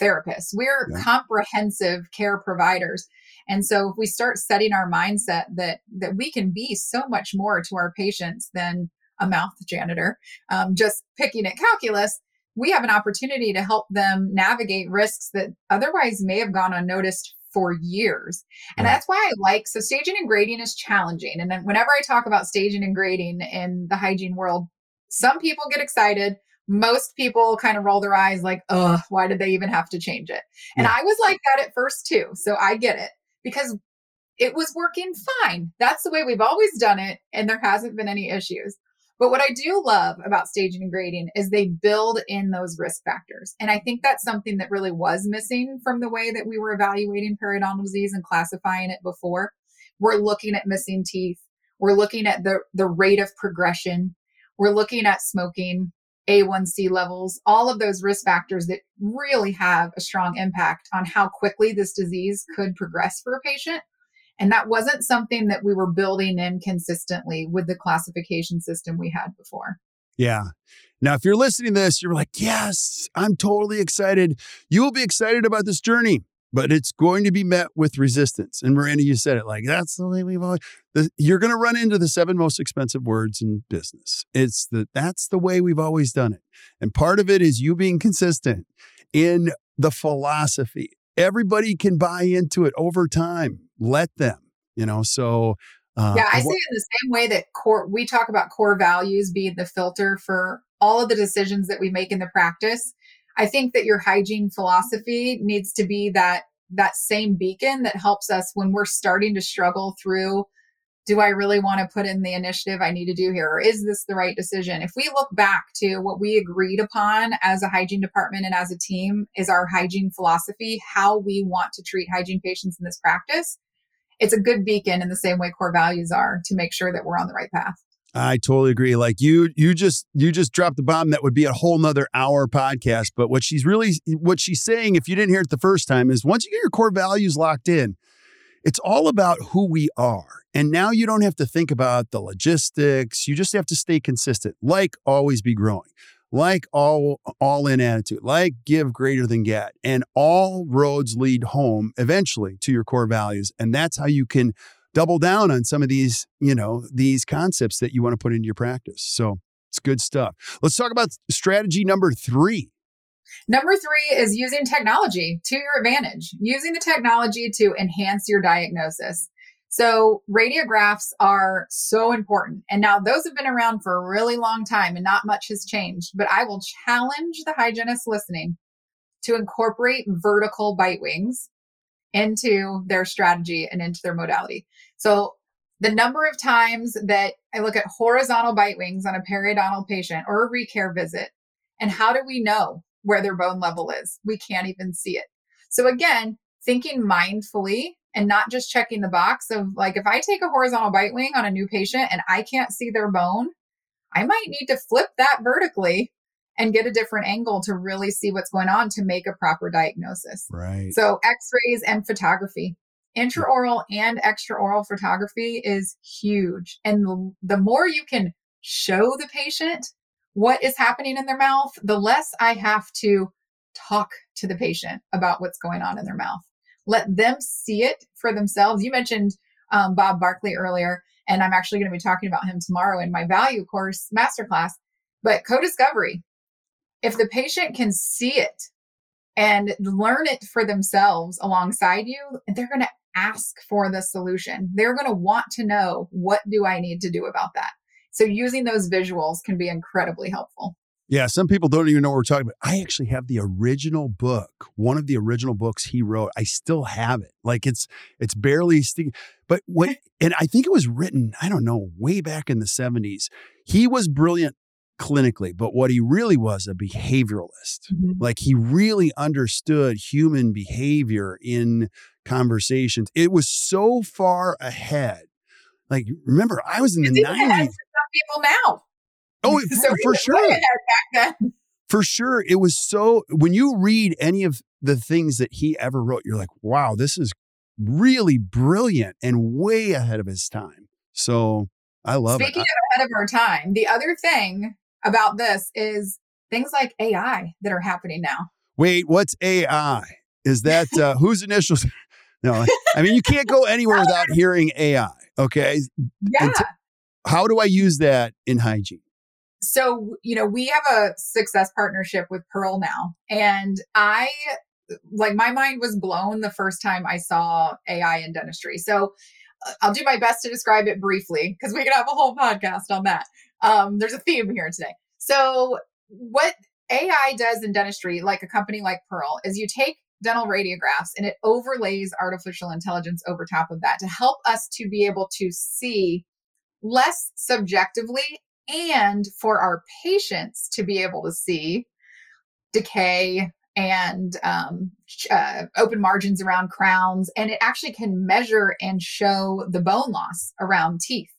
[0.00, 0.50] therapists.
[0.54, 1.02] We're yeah.
[1.02, 3.06] comprehensive care providers.
[3.48, 7.30] And so if we start setting our mindset that that we can be so much
[7.34, 10.18] more to our patients than a mouth janitor,
[10.50, 12.20] um, just picking at calculus,
[12.54, 17.34] we have an opportunity to help them navigate risks that otherwise may have gone unnoticed
[17.52, 18.44] for years.
[18.76, 21.36] And that's why I like so staging and grading is challenging.
[21.38, 24.68] And then whenever I talk about staging and grading in the hygiene world,
[25.08, 26.36] some people get excited.
[26.68, 29.98] Most people kind of roll their eyes like, oh, why did they even have to
[29.98, 30.42] change it?
[30.76, 30.94] And yeah.
[30.96, 32.26] I was like that at first too.
[32.34, 33.10] So I get it
[33.44, 33.76] because
[34.38, 35.72] it was working fine.
[35.78, 37.18] That's the way we've always done it.
[37.32, 38.76] And there hasn't been any issues.
[39.18, 43.04] But what I do love about staging and grading is they build in those risk
[43.04, 43.54] factors.
[43.60, 46.72] And I think that's something that really was missing from the way that we were
[46.72, 49.52] evaluating periodontal disease and classifying it before.
[50.00, 51.38] We're looking at missing teeth.
[51.78, 54.16] We're looking at the, the rate of progression.
[54.58, 55.92] We're looking at smoking,
[56.28, 61.28] A1C levels, all of those risk factors that really have a strong impact on how
[61.28, 63.82] quickly this disease could progress for a patient.
[64.38, 69.10] And that wasn't something that we were building in consistently with the classification system we
[69.10, 69.78] had before.
[70.16, 70.44] Yeah.
[71.00, 74.38] Now, if you're listening to this, you're like, yes, I'm totally excited.
[74.70, 78.62] You will be excited about this journey, but it's going to be met with resistance.
[78.62, 80.60] And Miranda, you said it like that's the way we've always.
[80.94, 84.24] The, you're going to run into the seven most expensive words in business.
[84.34, 86.42] It's the that's the way we've always done it,
[86.80, 88.66] and part of it is you being consistent
[89.12, 90.90] in the philosophy.
[91.16, 94.38] Everybody can buy into it over time let them,
[94.76, 95.02] you know.
[95.02, 95.56] So
[95.96, 97.86] uh, yeah, I see it in the same way that core.
[97.86, 101.90] We talk about core values being the filter for all of the decisions that we
[101.90, 102.94] make in the practice.
[103.38, 108.30] I think that your hygiene philosophy needs to be that that same beacon that helps
[108.30, 110.44] us when we're starting to struggle through
[111.04, 113.48] do I really want to put in the initiative I need to do here?
[113.48, 114.82] Or is this the right decision?
[114.82, 118.70] If we look back to what we agreed upon as a hygiene department and as
[118.70, 123.00] a team is our hygiene philosophy, how we want to treat hygiene patients in this
[123.02, 123.58] practice,
[124.20, 127.04] it's a good beacon in the same way core values are to make sure that
[127.04, 127.74] we're on the right path.
[128.14, 128.94] I totally agree.
[128.94, 131.10] Like you, you just you just dropped the bomb.
[131.10, 133.12] That would be a whole nother hour podcast.
[133.16, 136.10] But what she's really what she's saying, if you didn't hear it the first time,
[136.10, 137.96] is once you get your core values locked in,
[138.64, 140.42] it's all about who we are.
[140.52, 143.26] And now you don't have to think about the logistics.
[143.26, 145.88] You just have to stay consistent, like always be growing
[146.32, 149.74] like all all in attitude, like give greater than get.
[149.84, 153.52] And all roads lead home eventually to your core values.
[153.58, 154.54] And that's how you can
[154.94, 158.32] double down on some of these, you know, these concepts that you want to put
[158.32, 159.02] into your practice.
[159.02, 159.38] So
[159.70, 160.36] it's good stuff.
[160.60, 162.70] Let's talk about strategy number three.
[163.48, 169.28] Number three is using technology to your advantage, using the technology to enhance your diagnosis.
[169.68, 172.62] So radiographs are so important.
[172.70, 175.64] And now those have been around for a really long time and not much has
[175.64, 178.58] changed, but I will challenge the hygienist listening
[179.22, 181.48] to incorporate vertical bite wings
[182.12, 184.66] into their strategy and into their modality.
[184.96, 185.34] So
[185.80, 190.24] the number of times that I look at horizontal bite wings on a periodontal patient
[190.28, 191.30] or a recare visit,
[191.80, 194.20] and how do we know where their bone level is?
[194.24, 195.24] We can't even see it.
[195.70, 200.42] So again, thinking mindfully and not just checking the box of like if I take
[200.42, 203.48] a horizontal bite wing on a new patient and I can't see their bone,
[204.14, 206.12] I might need to flip that vertically
[206.58, 209.70] and get a different angle to really see what's going on to make a proper
[209.70, 210.46] diagnosis.
[210.50, 210.92] Right.
[210.92, 212.76] So x-rays and photography.
[213.16, 216.78] Intraoral and extraoral photography is huge.
[216.84, 219.86] And the, more you can show the patient
[220.32, 223.30] what is happening in their mouth, the less I have to
[223.74, 226.40] talk to the patient about what's going on in their mouth
[226.86, 228.82] let them see it for themselves.
[228.82, 229.32] You mentioned
[229.70, 233.12] um, Bob Barkley earlier, and I'm actually going to be talking about him tomorrow in
[233.12, 234.72] my value course masterclass.
[235.22, 236.22] But co discovery,
[237.02, 238.62] if the patient can see it
[239.36, 242.20] and learn it for themselves alongside you,
[242.54, 244.70] they're going to ask for the solution.
[244.74, 247.72] They're going to want to know what do I need to do about that.
[248.10, 250.76] So using those visuals can be incredibly helpful.
[251.08, 252.54] Yeah, some people don't even know what we're talking about.
[252.62, 256.30] I actually have the original book, one of the original books he wrote.
[256.38, 257.32] I still have it.
[257.44, 257.86] Like it's
[258.18, 259.12] it's barely sticky.
[259.46, 262.66] But what and I think it was written, I don't know, way back in the
[262.66, 263.28] 70s.
[263.66, 264.56] He was brilliant
[264.98, 267.92] clinically, but what he really was a behavioralist.
[267.92, 268.12] Mm-hmm.
[268.18, 271.90] Like he really understood human behavior in
[272.24, 273.10] conversations.
[273.14, 275.24] It was so far ahead.
[275.90, 277.68] Like remember, I was in the 90s.
[278.12, 278.82] People now.
[279.44, 280.56] Oh, for, so for sure.
[281.88, 282.44] For sure.
[282.46, 286.36] It was so, when you read any of the things that he ever wrote, you're
[286.36, 287.32] like, wow, this is
[287.78, 290.88] really brilliant and way ahead of his time.
[291.12, 291.68] So
[292.04, 292.52] I love Speaking it.
[292.52, 296.18] Speaking of ahead of our time, the other thing about this is
[296.50, 298.50] things like AI that are happening now.
[298.76, 300.02] Wait, what's AI?
[300.44, 301.86] Is that uh, whose initials?
[302.44, 305.06] No, I mean, you can't go anywhere without hearing AI.
[305.38, 305.78] Okay.
[306.28, 306.50] Yeah.
[306.52, 306.64] t-
[307.24, 308.98] How do I use that in hygiene?
[309.62, 314.28] so you know we have a success partnership with pearl now and i
[315.12, 319.14] like my mind was blown the first time i saw ai in dentistry so
[319.66, 322.34] uh, i'll do my best to describe it briefly because we could have a whole
[322.34, 323.24] podcast on that
[323.62, 326.54] um, there's a theme here today so what
[326.90, 331.26] ai does in dentistry like a company like pearl is you take dental radiographs and
[331.26, 335.50] it overlays artificial intelligence over top of that to help us to be able to
[335.50, 336.24] see
[336.82, 338.22] less subjectively
[338.68, 341.86] and for our patients to be able to see
[342.72, 344.90] decay and um,
[345.30, 347.30] uh, open margins around crowns.
[347.36, 351.30] And it actually can measure and show the bone loss around teeth.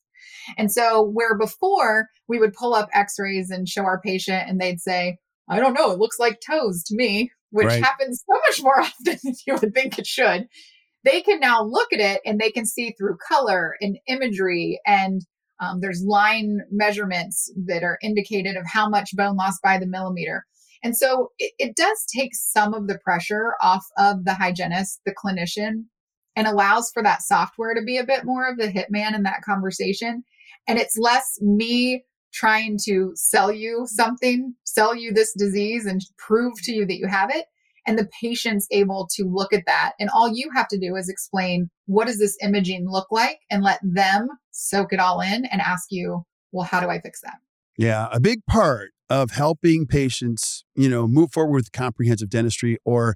[0.58, 4.60] And so, where before we would pull up x rays and show our patient, and
[4.60, 5.18] they'd say,
[5.50, 7.84] I don't know, it looks like toes to me, which Right.
[7.84, 10.48] happens so much more often than you would think it should.
[11.04, 15.22] They can now look at it and they can see through color and imagery and
[15.60, 20.46] um, there's line measurements that are indicated of how much bone loss by the millimeter.
[20.84, 25.14] And so it, it does take some of the pressure off of the hygienist, the
[25.14, 25.86] clinician,
[26.36, 29.44] and allows for that software to be a bit more of the hitman in that
[29.46, 30.24] conversation.
[30.68, 36.54] And it's less me trying to sell you something, sell you this disease and prove
[36.64, 37.46] to you that you have it.
[37.86, 39.92] And the patient's able to look at that.
[40.00, 43.62] And all you have to do is explain what does this imaging look like and
[43.62, 47.36] let them soak it all in and ask you, well, how do I fix that?
[47.78, 53.16] Yeah, a big part of helping patients, you know, move forward with comprehensive dentistry or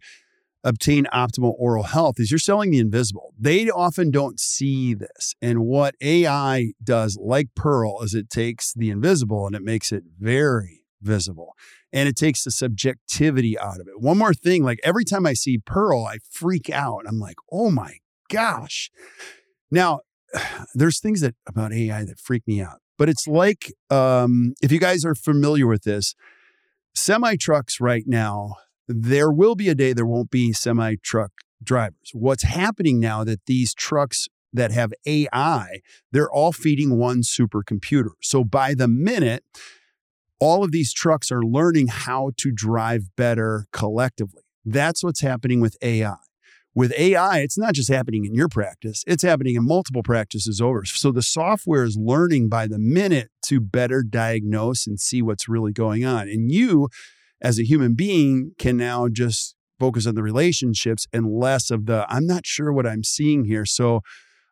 [0.63, 3.34] obtain optimal oral health is you're selling the invisible.
[3.39, 5.36] They often don't see this.
[5.41, 10.04] And what AI does, like Pearl, is it takes the invisible and it makes it
[10.20, 11.54] very visible.
[11.93, 14.00] And it takes the subjectivity out of it.
[14.02, 17.04] One more thing, like every time I see Pearl, I freak out.
[17.08, 17.98] I'm like, oh my
[18.30, 18.89] gosh.
[19.72, 20.02] Now,
[20.74, 22.82] there's things that about AI that freak me out.
[22.98, 26.15] But it's like um, if you guys are familiar with this,
[26.96, 28.56] semi trucks right now,
[28.88, 31.32] there will be a day there won't be semi truck
[31.63, 32.12] drivers.
[32.13, 38.12] What's happening now that these trucks that have AI, they're all feeding one supercomputer.
[38.21, 39.43] So by the minute,
[40.39, 44.43] all of these trucks are learning how to drive better collectively.
[44.63, 46.15] That's what's happening with AI.
[46.76, 50.86] With AI, it's not just happening in your practice, it's happening in multiple practices over.
[50.86, 55.73] So the software is learning by the minute to better diagnose and see what's really
[55.73, 56.30] going on.
[56.30, 56.89] And you,
[57.41, 62.06] as a human being, can now just focus on the relationships and less of the,
[62.10, 63.65] I'm not sure what I'm seeing here.
[63.65, 64.02] So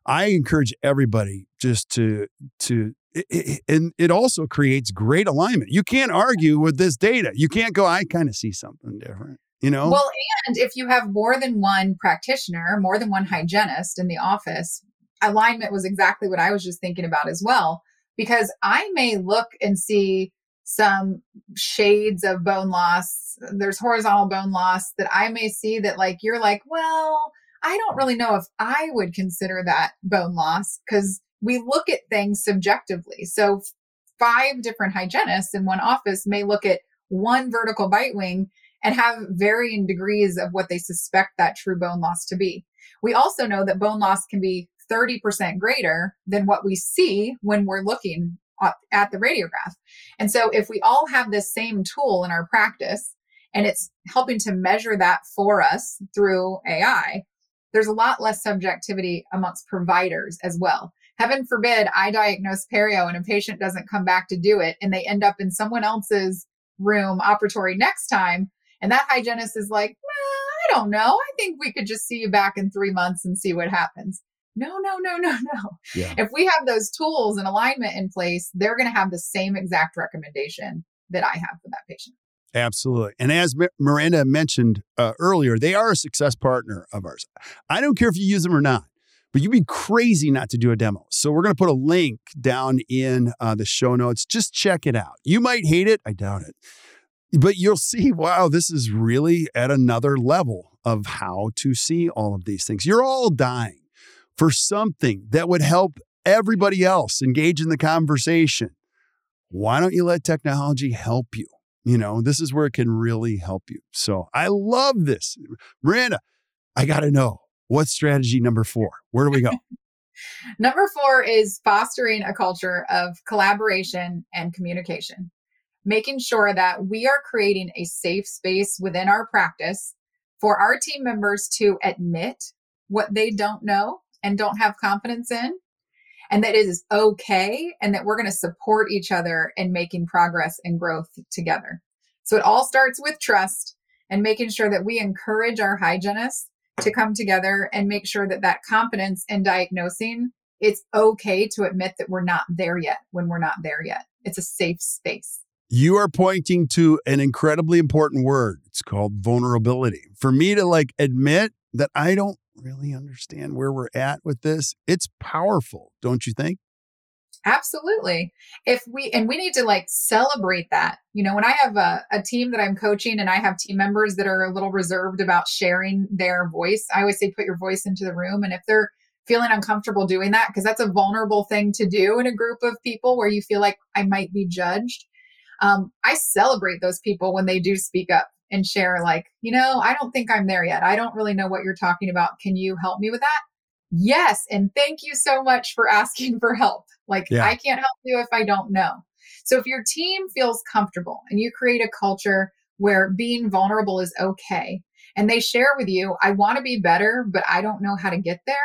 [0.06, 2.28] I encourage everybody just to,
[2.60, 5.72] to, it- it- and it also creates great alignment.
[5.72, 7.32] You can't argue with this data.
[7.34, 9.90] You can't go, I kind of see something different, you know?
[9.90, 10.12] Well,
[10.48, 14.84] and if you have more than one practitioner, more than one hygienist in the office,
[15.24, 17.82] alignment was exactly what I was just thinking about as well.
[18.18, 20.32] Because I may look and see
[20.66, 21.22] some
[21.56, 23.38] shades of bone loss.
[23.52, 27.32] There's horizontal bone loss that I may see that, like, you're like, well,
[27.64, 32.02] I don't really know if I would consider that bone loss because we look at
[32.10, 33.24] things subjectively.
[33.26, 33.62] So,
[34.20, 38.50] five different hygienists in one office may look at one vertical bite wing
[38.84, 42.66] and have varying degrees of what they suspect that true bone loss to be.
[43.04, 47.66] We also know that bone loss can be 30% greater than what we see when
[47.66, 49.74] we're looking at- the radiograph.
[50.20, 53.14] And so, if we all have this same tool in our practice
[53.54, 57.24] and it's helping to measure that for us through AI,
[57.74, 60.94] there's a lot less subjectivity amongst providers as well.
[61.18, 64.94] Heaven forbid I diagnose perio and a patient doesn't come back to do it and
[64.94, 66.46] they end up in someone else's
[66.80, 68.52] room operatory next time.
[68.82, 71.18] And that hygienist is like, well, I don't know.
[71.18, 74.22] I think we could just see you back in three months and see what happens.
[74.56, 75.70] No, no, no, no, no.
[75.96, 76.14] Yeah.
[76.18, 79.56] If we have those tools and alignment in place, they're going to have the same
[79.56, 82.16] exact recommendation that I have for that patient.
[82.54, 83.14] Absolutely.
[83.20, 87.26] And as Miranda mentioned uh, earlier, they are a success partner of ours.
[87.70, 88.86] I don't care if you use them or not,
[89.34, 91.06] but you'd be crazy not to do a demo.
[91.12, 94.26] So we're going to put a link down in uh, the show notes.
[94.26, 95.16] Just check it out.
[95.26, 96.00] You might hate it.
[96.06, 96.56] I doubt it.
[97.38, 102.34] But you'll see, wow, this is really at another level of how to see all
[102.34, 102.86] of these things.
[102.86, 103.80] You're all dying
[104.38, 108.72] for something that would help everybody else engage in the conversation.
[109.50, 111.48] Why don't you let technology help you?
[111.84, 113.80] You know, this is where it can really help you.
[113.94, 115.38] So I love this.
[115.84, 116.20] Miranda,
[116.76, 118.90] I got to know what's strategy number four?
[119.12, 119.52] Where do we go?
[120.60, 125.30] Number four is fostering a culture of collaboration and communication.
[125.88, 129.94] making sure that we are creating a safe space within our practice
[130.42, 132.44] for our team members to admit
[132.88, 135.54] what they don't know and don't have confidence in
[136.32, 140.08] and that it is okay and that we're going to support each other in making
[140.08, 141.82] progress and growth together.
[142.24, 143.76] So it all starts with trust
[144.10, 146.50] and making sure that we encourage our hygienists
[146.82, 151.96] to come together and make sure that that confidence in diagnosing it's okay to admit
[152.00, 154.06] that we're not there yet when we're not there yet.
[154.24, 155.42] It's a safe space.
[155.70, 158.62] You are pointing to an incredibly important word.
[158.68, 160.04] It's called vulnerability.
[160.16, 164.74] For me to like admit that I don't really understand where we're at with this,
[164.88, 166.60] it's powerful, don't you think?
[167.46, 168.34] Absolutely.
[168.66, 170.98] If we, and we need to like celebrate that.
[171.14, 173.78] You know, when I have a, a team that I'm coaching and I have team
[173.78, 177.58] members that are a little reserved about sharing their voice, I always say, put your
[177.58, 178.44] voice into the room.
[178.44, 178.90] And if they're
[179.28, 182.78] feeling uncomfortable doing that, because that's a vulnerable thing to do in a group of
[182.84, 185.06] people where you feel like I might be judged,
[185.62, 189.80] um, I celebrate those people when they do speak up and share, like, you know,
[189.84, 190.84] I don't think I'm there yet.
[190.84, 192.40] I don't really know what you're talking about.
[192.42, 193.42] Can you help me with that?
[193.92, 194.46] Yes.
[194.52, 196.86] And thank you so much for asking for help.
[197.08, 197.46] Like, yeah.
[197.46, 198.92] I can't help you if I don't know.
[199.44, 204.14] So, if your team feels comfortable and you create a culture where being vulnerable is
[204.20, 204.82] okay,
[205.16, 208.10] and they share with you, I want to be better, but I don't know how
[208.10, 208.58] to get there.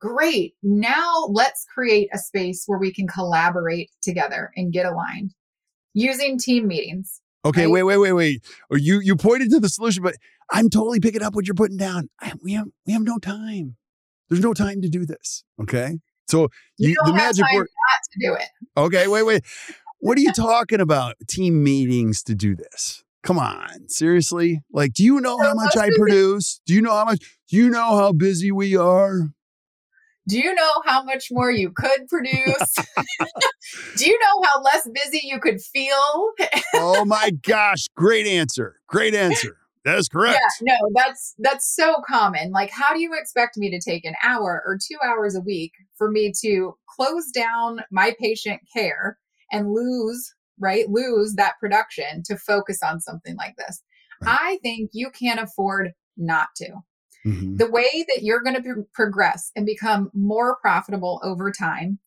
[0.00, 0.54] Great.
[0.62, 5.32] Now let's create a space where we can collaborate together and get aligned
[5.94, 7.22] using team meetings.
[7.46, 7.70] Okay, right?
[7.70, 8.44] wait, wait, wait, wait.
[8.72, 10.16] Oh, you you pointed to the solution, but
[10.50, 12.08] I'm totally picking up what you're putting down.
[12.20, 13.76] I, we have we have no time.
[14.28, 15.44] There's no time to do this.
[15.62, 18.48] Okay, so you, you the magic word not to do it.
[18.76, 19.42] Okay, wait, wait.
[19.98, 21.16] What are you talking about?
[21.26, 23.02] Team meetings to do this?
[23.22, 24.60] Come on, seriously?
[24.70, 26.60] Like, do you know how much I produce?
[26.66, 27.24] Do you know how much?
[27.48, 29.30] Do you know how busy we are?
[30.28, 32.76] Do you know how much more you could produce?
[33.96, 36.32] Do you know how less busy you could feel?
[36.74, 38.76] oh my gosh, great answer.
[38.88, 39.56] Great answer.
[39.84, 40.40] That is correct.
[40.62, 42.50] Yeah, no, that's that's so common.
[42.50, 45.72] Like how do you expect me to take an hour or 2 hours a week
[45.96, 49.16] for me to close down my patient care
[49.52, 50.88] and lose, right?
[50.88, 53.80] Lose that production to focus on something like this.
[54.22, 54.38] Right.
[54.40, 56.66] I think you can't afford not to.
[57.26, 57.56] Mm-hmm.
[57.56, 61.98] The way that you're going to progress and become more profitable over time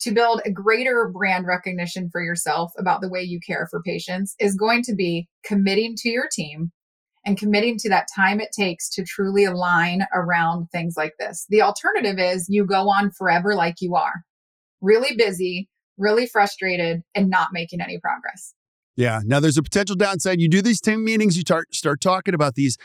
[0.00, 4.34] to build a greater brand recognition for yourself about the way you care for patients
[4.38, 6.72] is going to be committing to your team
[7.24, 11.46] and committing to that time it takes to truly align around things like this.
[11.48, 14.24] The alternative is you go on forever like you are,
[14.80, 18.54] really busy, really frustrated, and not making any progress.
[18.96, 19.20] Yeah.
[19.24, 20.40] Now there's a potential downside.
[20.40, 22.76] You do these team meetings, you start start talking about these.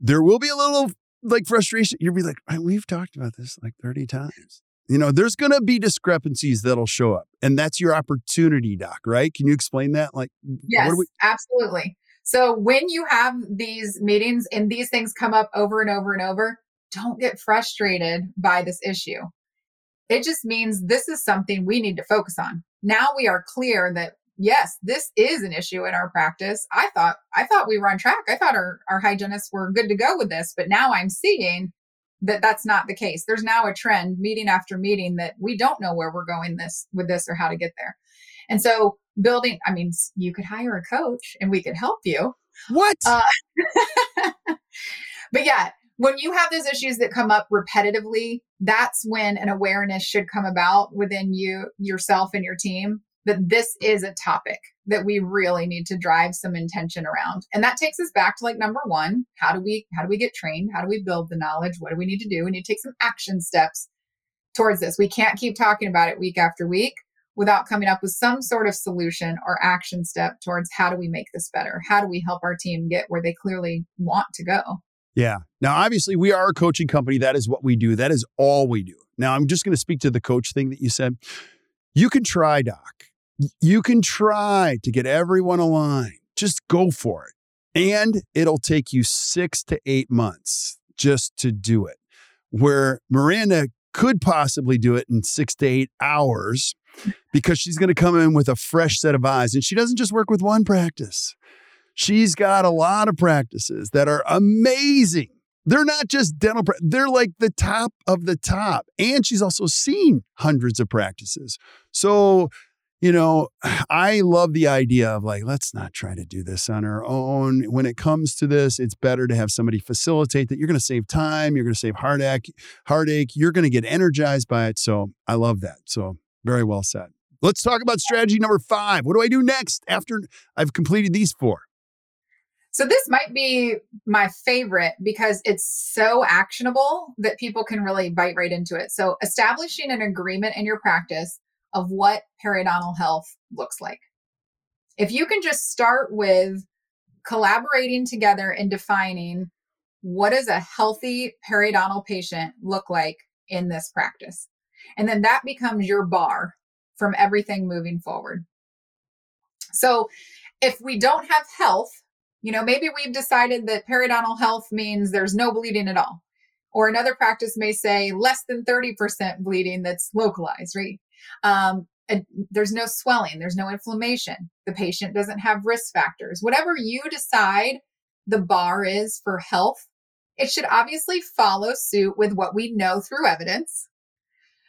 [0.00, 0.90] There will be a little
[1.24, 1.98] like frustration.
[2.00, 4.62] You'll be like, we've talked about this like 30 times.
[4.88, 7.26] You know, there's going to be discrepancies that'll show up.
[7.40, 9.32] And that's your opportunity, Doc, right?
[9.32, 10.14] Can you explain that?
[10.14, 10.28] Like,
[10.68, 11.96] yes, we- absolutely.
[12.22, 16.22] So when you have these meetings and these things come up over and over and
[16.22, 16.58] over,
[16.90, 19.20] don't get frustrated by this issue.
[20.08, 22.62] It just means this is something we need to focus on.
[22.82, 26.66] Now we are clear that yes, this is an issue in our practice.
[26.72, 28.24] I thought I thought we were on track.
[28.28, 31.72] I thought our, our hygienists were good to go with this, but now I'm seeing
[32.22, 33.24] that that's not the case.
[33.26, 36.86] There's now a trend meeting after meeting that we don't know where we're going this
[36.92, 37.96] with this or how to get there.
[38.48, 42.34] And so building, I mean, you could hire a coach and we could help you.
[42.70, 42.96] What?
[43.06, 43.20] Uh,
[45.32, 50.02] but yeah, when you have those issues that come up repetitively, that's when an awareness
[50.02, 55.04] should come about within you, yourself and your team that this is a topic that
[55.04, 57.46] we really need to drive some intention around.
[57.52, 60.18] And that takes us back to like number 1, how do we how do we
[60.18, 60.70] get trained?
[60.74, 61.76] How do we build the knowledge?
[61.78, 62.44] What do we need to do?
[62.44, 63.88] We need to take some action steps
[64.54, 64.96] towards this.
[64.98, 66.94] We can't keep talking about it week after week
[67.36, 71.08] without coming up with some sort of solution or action step towards how do we
[71.08, 71.82] make this better?
[71.88, 74.60] How do we help our team get where they clearly want to go?
[75.14, 75.38] Yeah.
[75.60, 77.18] Now, obviously, we are a coaching company.
[77.18, 77.96] That is what we do.
[77.96, 78.96] That is all we do.
[79.16, 81.16] Now, I'm just going to speak to the coach thing that you said.
[81.94, 83.04] You can try, Doc.
[83.60, 86.18] You can try to get everyone aligned.
[86.36, 87.32] Just go for it.
[87.76, 91.96] And it'll take you six to eight months just to do it.
[92.50, 96.74] Where Miranda could possibly do it in six to eight hours
[97.32, 99.54] because she's going to come in with a fresh set of eyes.
[99.54, 101.34] And she doesn't just work with one practice,
[101.94, 105.28] she's got a lot of practices that are amazing.
[105.66, 108.86] They're not just dental, they're like the top of the top.
[108.98, 111.58] And she's also seen hundreds of practices.
[111.90, 112.50] So
[113.04, 113.48] you know,
[113.90, 117.64] I love the idea of like, let's not try to do this on our own.
[117.64, 120.58] When it comes to this, it's better to have somebody facilitate that.
[120.58, 122.50] You're going to save time, you're going to save heartache,
[122.86, 124.78] heartache, you're going to get energized by it.
[124.78, 125.80] So I love that.
[125.84, 127.08] So very well said.
[127.42, 129.04] Let's talk about strategy number five.
[129.04, 130.22] What do I do next after
[130.56, 131.60] I've completed these four?
[132.70, 133.76] So this might be
[134.06, 138.90] my favorite because it's so actionable that people can really bite right into it.
[138.90, 141.38] So establishing an agreement in your practice
[141.74, 144.00] of what periodontal health looks like.
[144.96, 146.64] If you can just start with
[147.26, 149.50] collaborating together and defining
[150.02, 153.16] what does a healthy periodontal patient look like
[153.48, 154.48] in this practice?
[154.96, 156.54] And then that becomes your bar
[156.96, 158.44] from everything moving forward.
[159.72, 160.08] So
[160.60, 161.90] if we don't have health,
[162.42, 166.22] you know, maybe we've decided that periodontal health means there's no bleeding at all.
[166.72, 171.00] Or another practice may say less than 30% bleeding that's localized, right?
[171.42, 171.86] Um,
[172.50, 174.50] there's no swelling, there's no inflammation.
[174.66, 176.40] The patient doesn't have risk factors.
[176.42, 177.76] Whatever you decide
[178.26, 179.86] the bar is for health,
[180.36, 183.88] it should obviously follow suit with what we know through evidence.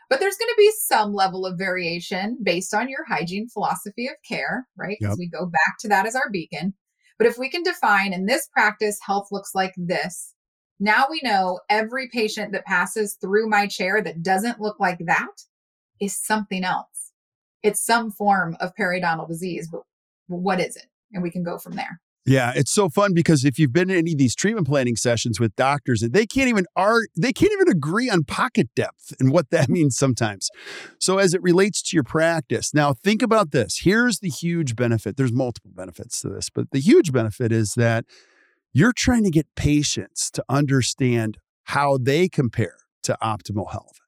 [0.09, 4.15] But there's going to be some level of variation based on your hygiene philosophy of
[4.27, 4.97] care, right?
[4.99, 5.19] Because yep.
[5.19, 6.75] we go back to that as our beacon.
[7.17, 10.33] But if we can define in this practice, health looks like this,
[10.79, 15.31] now we know every patient that passes through my chair that doesn't look like that
[15.99, 17.11] is something else.
[17.63, 19.81] It's some form of periodontal disease, but
[20.27, 20.85] what is it?
[21.11, 21.99] And we can go from there.
[22.27, 25.39] Yeah, it's so fun because if you've been in any of these treatment planning sessions
[25.39, 29.31] with doctors and they can't even are they can't even agree on pocket depth and
[29.31, 30.49] what that means sometimes.
[30.99, 33.81] So as it relates to your practice, now think about this.
[33.83, 35.17] Here's the huge benefit.
[35.17, 38.05] There's multiple benefits to this, but the huge benefit is that
[38.73, 43.99] you're trying to get patients to understand how they compare to optimal health.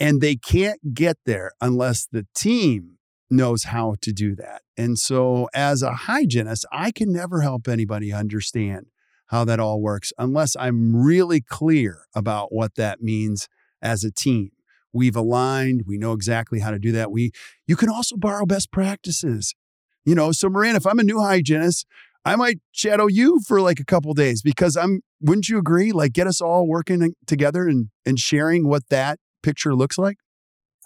[0.00, 2.98] And they can't get there unless the team
[3.30, 4.62] knows how to do that.
[4.76, 8.86] And so, as a hygienist, I can never help anybody understand
[9.28, 13.48] how that all works unless I'm really clear about what that means
[13.80, 14.50] as a team.
[14.92, 17.10] We've aligned, we know exactly how to do that.
[17.10, 17.32] We
[17.66, 19.54] you can also borrow best practices.
[20.04, 21.86] You know, so Moran, if I'm a new hygienist,
[22.24, 25.92] I might shadow you for like a couple days because I'm wouldn't you agree?
[25.92, 30.16] Like get us all working together and and sharing what that picture looks like?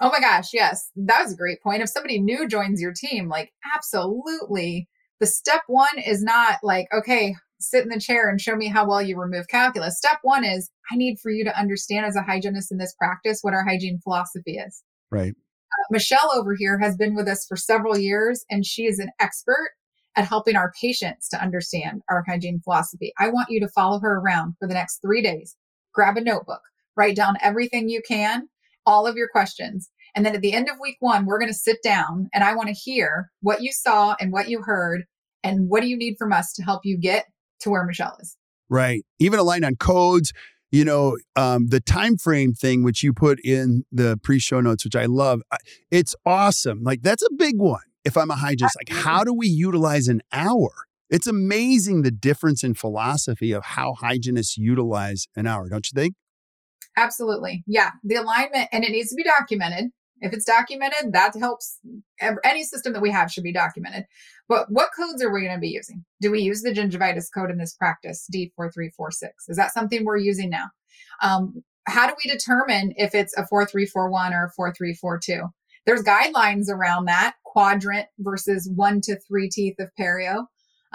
[0.01, 0.91] Oh my gosh, yes.
[0.97, 1.83] That was a great point.
[1.83, 4.89] If somebody new joins your team, like absolutely.
[5.21, 8.87] The step one is not like, okay, sit in the chair and show me how
[8.87, 9.97] well you remove calculus.
[9.97, 13.39] Step one is I need for you to understand as a hygienist in this practice
[13.41, 14.83] what our hygiene philosophy is.
[15.11, 15.33] Right.
[15.33, 19.11] Uh, Michelle over here has been with us for several years and she is an
[19.19, 19.71] expert
[20.17, 23.13] at helping our patients to understand our hygiene philosophy.
[23.19, 25.57] I want you to follow her around for the next three days.
[25.95, 26.63] Grab a notebook,
[26.97, 28.49] write down everything you can
[28.87, 29.91] all of your questions.
[30.15, 32.55] And then at the end of week one, we're going to sit down and I
[32.55, 35.05] want to hear what you saw and what you heard
[35.43, 37.27] and what do you need from us to help you get
[37.61, 38.37] to where Michelle is.
[38.71, 39.05] Right.
[39.19, 40.33] Even a line on codes,
[40.71, 44.97] you know, um, the time frame thing which you put in the pre-show notes, which
[44.97, 45.43] I love.
[45.91, 46.83] It's awesome.
[46.83, 47.83] Like that's a big one.
[48.05, 50.71] If I'm a hygienist, like how do we utilize an hour?
[51.11, 56.15] It's amazing the difference in philosophy of how hygienists utilize an hour, don't you think?
[56.97, 57.63] Absolutely.
[57.67, 57.91] Yeah.
[58.05, 59.91] The alignment, and it needs to be documented.
[60.21, 61.79] If it's documented, that helps.
[62.43, 64.05] Any system that we have should be documented.
[64.49, 66.05] But what codes are we going to be using?
[66.23, 69.29] Do we use the gingivitis code in this practice, D4346?
[69.49, 70.67] Is that something we're using now?
[71.23, 75.43] Um, how do we determine if it's a 4341 or a 4342?
[75.85, 80.47] There's guidelines around that quadrant versus one to three teeth of perio.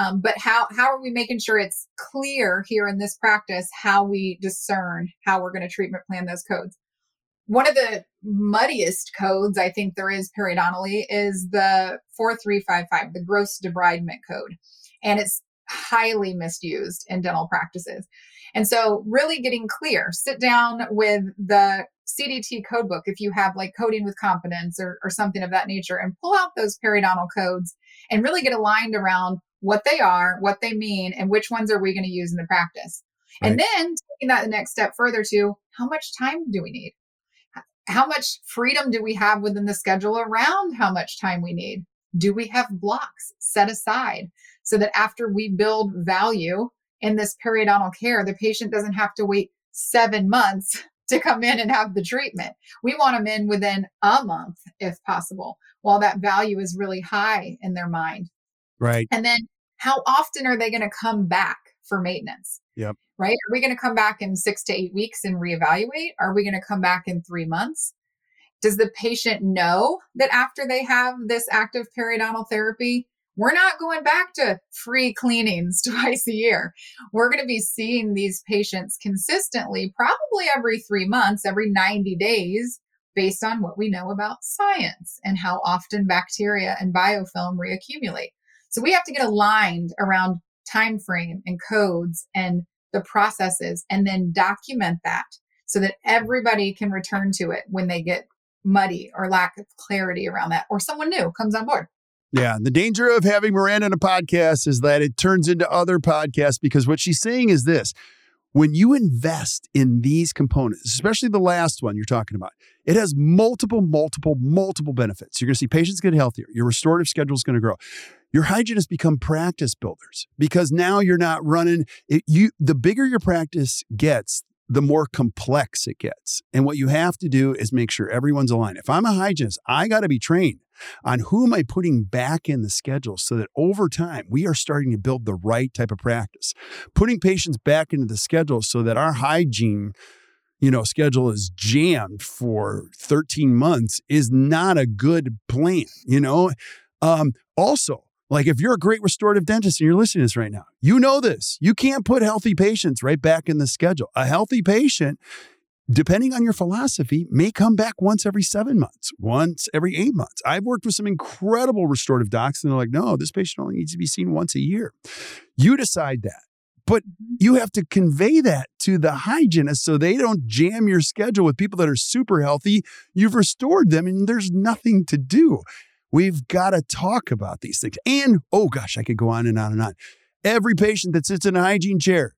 [0.01, 4.03] Um, but how how are we making sure it's clear here in this practice how
[4.03, 6.77] we discern how we're going to treatment plan those codes?
[7.47, 13.59] One of the muddiest codes I think there is periodontally is the 4355, the gross
[13.59, 14.55] debridement code.
[15.03, 18.07] And it's highly misused in dental practices.
[18.53, 23.73] And so, really getting clear, sit down with the CDT codebook if you have like
[23.77, 27.75] coding with confidence or, or something of that nature and pull out those periodontal codes
[28.09, 31.81] and really get aligned around what they are, what they mean, and which ones are
[31.81, 33.03] we going to use in the practice.
[33.41, 33.51] Right.
[33.51, 36.93] And then taking that the next step further to how much time do we need?
[37.87, 41.85] How much freedom do we have within the schedule around how much time we need?
[42.17, 44.31] Do we have blocks set aside
[44.63, 49.25] so that after we build value in this periodontal care, the patient doesn't have to
[49.25, 52.53] wait seven months to come in and have the treatment.
[52.83, 57.57] We want them in within a month if possible, while that value is really high
[57.61, 58.29] in their mind.
[58.81, 59.07] Right.
[59.11, 59.39] And then
[59.77, 62.59] how often are they going to come back for maintenance?
[62.75, 62.97] Yep.
[63.17, 63.33] Right.
[63.33, 66.13] Are we going to come back in six to eight weeks and reevaluate?
[66.19, 67.93] Are we going to come back in three months?
[68.61, 73.07] Does the patient know that after they have this active periodontal therapy,
[73.37, 76.73] we're not going back to free cleanings twice a year.
[77.13, 82.79] We're going to be seeing these patients consistently, probably every three months, every 90 days,
[83.15, 88.31] based on what we know about science and how often bacteria and biofilm reaccumulate.
[88.71, 90.39] So we have to get aligned around
[90.71, 92.63] time frame and codes and
[92.93, 95.25] the processes and then document that
[95.65, 98.27] so that everybody can return to it when they get
[98.63, 101.87] muddy or lack of clarity around that or someone new comes on board.
[102.33, 102.57] Yeah.
[102.61, 106.59] The danger of having Miranda in a podcast is that it turns into other podcasts
[106.61, 107.93] because what she's saying is this
[108.53, 112.51] when you invest in these components, especially the last one you're talking about,
[112.85, 115.39] it has multiple, multiple, multiple benefits.
[115.39, 116.45] You're going to see patients get healthier.
[116.53, 117.75] Your restorative schedule is going to grow.
[118.33, 123.19] Your hygienists become practice builders because now you're not running it, you the bigger your
[123.19, 126.41] practice gets, the more complex it gets.
[126.53, 128.77] And what you have to do is make sure everyone's aligned.
[128.77, 130.61] If I'm a hygienist, I got to be trained
[131.03, 134.53] on who am I putting back in the schedule so that over time we are
[134.53, 136.53] starting to build the right type of practice.
[136.95, 139.91] Putting patients back into the schedule so that our hygiene
[140.61, 146.51] you know, schedule is jammed for 13 months is not a good plan, you know?
[147.01, 150.51] Um, also, like if you're a great restorative dentist and you're listening to this right
[150.51, 151.57] now, you know this.
[151.59, 154.09] You can't put healthy patients right back in the schedule.
[154.15, 155.19] A healthy patient
[155.91, 160.41] depending on your philosophy, may come back once every seven months, once every eight months.
[160.45, 163.91] I've worked with some incredible restorative docs, and they're like, no, this patient only needs
[163.91, 164.93] to be seen once a year.
[165.57, 166.43] You decide that.
[166.91, 167.03] But
[167.39, 171.55] you have to convey that to the hygienist so they don't jam your schedule with
[171.55, 172.83] people that are super healthy.
[173.13, 175.61] You've restored them and there's nothing to do.
[176.11, 177.95] We've got to talk about these things.
[178.05, 179.93] And oh gosh, I could go on and on and on.
[180.43, 182.33] Every patient that sits in a hygiene chair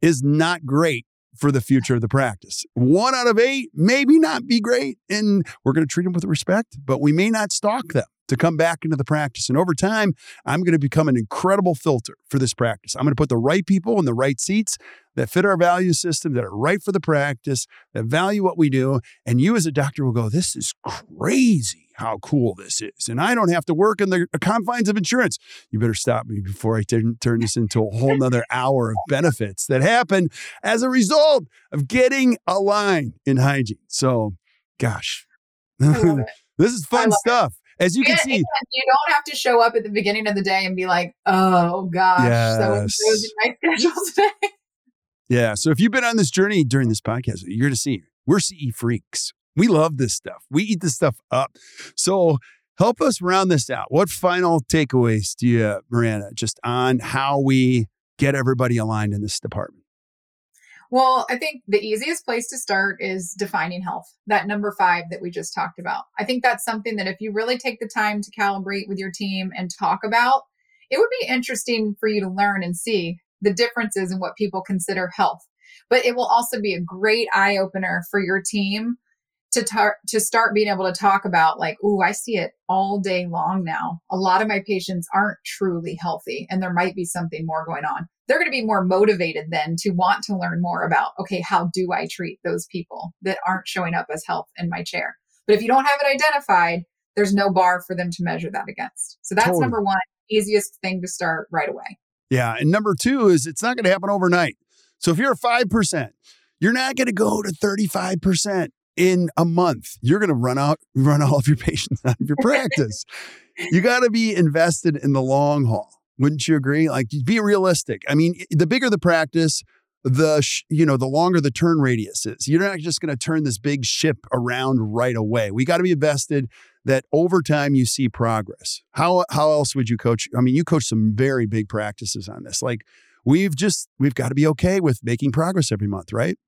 [0.00, 1.04] is not great
[1.36, 2.64] for the future of the practice.
[2.72, 4.96] One out of eight, maybe not be great.
[5.10, 8.36] And we're going to treat them with respect, but we may not stalk them to
[8.36, 9.48] come back into the practice.
[9.48, 10.14] And over time,
[10.46, 12.94] I'm going to become an incredible filter for this practice.
[12.94, 14.78] I'm going to put the right people in the right seats
[15.16, 18.70] that fit our value system, that are right for the practice, that value what we
[18.70, 19.00] do.
[19.26, 23.08] And you as a doctor will go, This is crazy how cool this is.
[23.08, 25.36] And I don't have to work in the confines of insurance.
[25.70, 28.96] You better stop me before I turn, turn this into a whole nother hour of
[29.08, 30.28] benefits that happen
[30.62, 33.78] as a result of getting aligned in hygiene.
[33.88, 34.34] So,
[34.78, 35.26] gosh,
[35.78, 37.54] this is fun stuff.
[37.54, 37.67] It.
[37.80, 40.42] As you can see, you don't have to show up at the beginning of the
[40.42, 42.96] day and be like, "Oh gosh, yes.
[42.96, 44.48] so my schedule today."
[45.28, 45.54] Yeah.
[45.54, 48.40] So if you've been on this journey during this podcast, you're going to see we're
[48.40, 49.32] CE freaks.
[49.56, 50.44] We love this stuff.
[50.50, 51.56] We eat this stuff up.
[51.96, 52.38] So
[52.78, 53.86] help us round this out.
[53.90, 57.86] What final takeaways do you, Miranda, just on how we
[58.18, 59.77] get everybody aligned in this department?
[60.90, 65.20] Well, I think the easiest place to start is defining health, that number five that
[65.20, 66.04] we just talked about.
[66.18, 69.10] I think that's something that if you really take the time to calibrate with your
[69.10, 70.44] team and talk about,
[70.90, 74.62] it would be interesting for you to learn and see the differences in what people
[74.62, 75.46] consider health.
[75.90, 78.96] But it will also be a great eye opener for your team
[79.52, 83.00] to tar- to start being able to talk about like oh i see it all
[83.00, 87.04] day long now a lot of my patients aren't truly healthy and there might be
[87.04, 90.60] something more going on they're going to be more motivated then to want to learn
[90.60, 94.48] more about okay how do i treat those people that aren't showing up as health
[94.56, 95.16] in my chair
[95.46, 96.82] but if you don't have it identified
[97.16, 99.62] there's no bar for them to measure that against so that's totally.
[99.62, 99.98] number one
[100.30, 101.98] easiest thing to start right away
[102.30, 104.56] yeah and number two is it's not going to happen overnight
[104.98, 106.10] so if you're a 5%
[106.60, 110.80] you're not going to go to 35% in a month, you're going to run out,
[110.94, 113.04] run all of your patients out of your practice.
[113.70, 115.97] you got to be invested in the long haul.
[116.18, 116.88] Wouldn't you agree?
[116.88, 118.02] Like, be realistic.
[118.08, 119.62] I mean, the bigger the practice,
[120.04, 122.48] the sh- you know the longer the turn radius is.
[122.48, 125.50] You're not just going to turn this big ship around right away.
[125.50, 126.48] We got to be invested
[126.84, 128.82] that over time you see progress.
[128.92, 130.28] How how else would you coach?
[130.36, 132.62] I mean, you coach some very big practices on this.
[132.62, 132.82] Like
[133.24, 136.38] we've just we've got to be okay with making progress every month, right?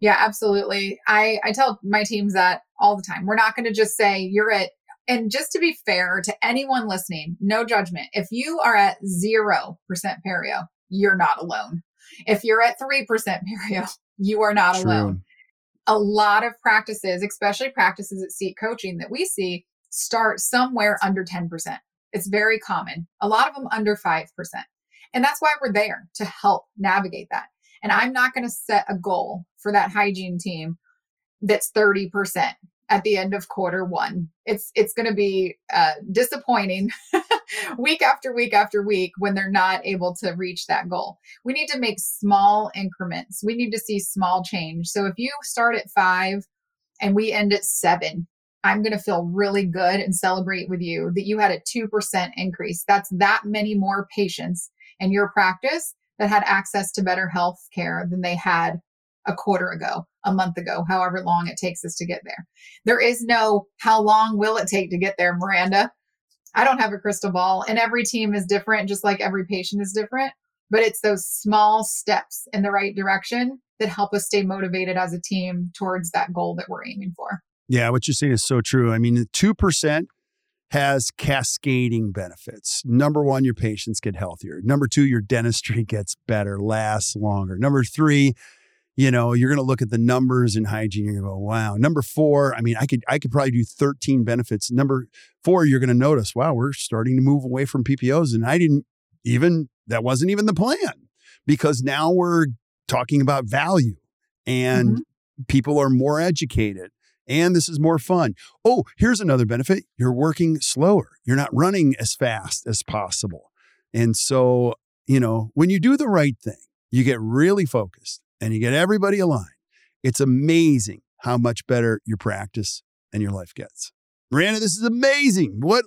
[0.00, 1.00] Yeah, absolutely.
[1.06, 3.26] I, I tell my teams that all the time.
[3.26, 4.70] We're not going to just say you're at,
[5.08, 8.08] and just to be fair to anyone listening, no judgment.
[8.12, 9.76] If you are at 0%
[10.26, 11.82] perio, you're not alone.
[12.26, 14.84] If you're at 3% perio, you are not True.
[14.84, 15.22] alone.
[15.86, 21.24] A lot of practices, especially practices at ACT coaching that we see, start somewhere under
[21.24, 21.48] 10%.
[22.12, 23.06] It's very common.
[23.22, 24.26] A lot of them under 5%.
[25.14, 27.46] And that's why we're there to help navigate that.
[27.82, 30.76] And I'm not going to set a goal for that hygiene team
[31.40, 32.10] that's 30%
[32.90, 34.28] at the end of quarter one.
[34.46, 36.90] It's it's going to be uh, disappointing
[37.78, 41.18] week after week after week when they're not able to reach that goal.
[41.44, 43.42] We need to make small increments.
[43.44, 44.88] We need to see small change.
[44.88, 46.44] So if you start at five
[47.00, 48.26] and we end at seven,
[48.64, 52.30] I'm going to feel really good and celebrate with you that you had a 2%
[52.36, 52.84] increase.
[52.88, 58.06] That's that many more patients in your practice that had access to better health care
[58.10, 58.80] than they had
[59.26, 62.46] a quarter ago, a month ago, however long it takes us to get there.
[62.84, 65.92] There is no how long will it take to get there, Miranda.
[66.54, 69.82] I don't have a crystal ball, and every team is different, just like every patient
[69.82, 70.32] is different.
[70.70, 75.12] But it's those small steps in the right direction that help us stay motivated as
[75.12, 77.42] a team towards that goal that we're aiming for.
[77.68, 78.92] Yeah, what you're saying is so true.
[78.92, 80.06] I mean, 2%
[80.70, 82.82] has cascading benefits.
[82.84, 84.60] Number one, your patients get healthier.
[84.62, 87.56] Number two, your dentistry gets better, lasts longer.
[87.56, 88.34] Number three,
[88.98, 91.04] you know, you're going to look at the numbers in hygiene.
[91.04, 91.76] You're going to go, wow.
[91.76, 94.72] Number four, I mean, I could I could probably do 13 benefits.
[94.72, 95.06] Number
[95.44, 98.58] four, you're going to notice, wow, we're starting to move away from PPOs, and I
[98.58, 98.86] didn't
[99.24, 101.06] even that wasn't even the plan
[101.46, 102.46] because now we're
[102.88, 103.94] talking about value
[104.46, 105.42] and mm-hmm.
[105.46, 106.90] people are more educated
[107.28, 108.34] and this is more fun.
[108.64, 113.52] Oh, here's another benefit you're working slower, you're not running as fast as possible.
[113.94, 114.74] And so,
[115.06, 116.58] you know, when you do the right thing,
[116.90, 119.46] you get really focused and you get everybody aligned.
[120.02, 122.82] It's amazing how much better your practice
[123.12, 123.92] and your life gets.
[124.30, 125.56] Miranda, this is amazing.
[125.60, 125.84] What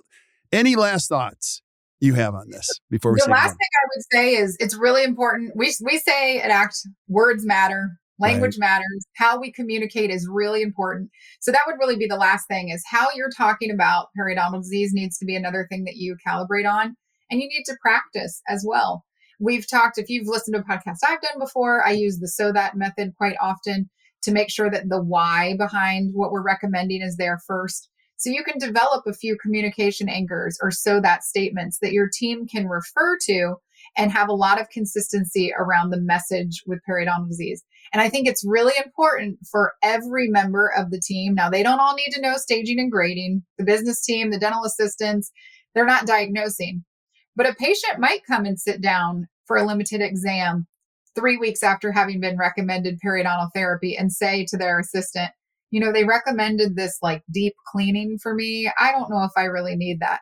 [0.50, 1.62] any last thoughts
[2.00, 5.04] you have on this before we the last thing I would say is it's really
[5.04, 5.52] important.
[5.54, 6.78] We we say at ACT
[7.08, 8.68] words matter, Language right.
[8.68, 9.06] matters.
[9.16, 11.10] How we communicate is really important.
[11.40, 14.92] So that would really be the last thing is how you're talking about periodontal disease
[14.92, 16.96] needs to be another thing that you calibrate on.
[17.30, 19.04] And you need to practice as well.
[19.42, 22.52] We've talked, if you've listened to a podcast I've done before, I use the so
[22.52, 23.90] that method quite often
[24.22, 27.88] to make sure that the why behind what we're recommending is there first.
[28.18, 32.46] So you can develop a few communication anchors or so that statements that your team
[32.46, 33.56] can refer to
[33.96, 37.64] and have a lot of consistency around the message with periodontal disease.
[37.92, 41.34] And I think it's really important for every member of the team.
[41.34, 43.42] Now, they don't all need to know staging and grading.
[43.58, 45.32] The business team, the dental assistants,
[45.74, 46.84] they're not diagnosing.
[47.34, 50.66] But a patient might come and sit down for a limited exam
[51.14, 55.30] three weeks after having been recommended periodontal therapy and say to their assistant,
[55.70, 58.70] you know, they recommended this like deep cleaning for me.
[58.78, 60.20] I don't know if I really need that.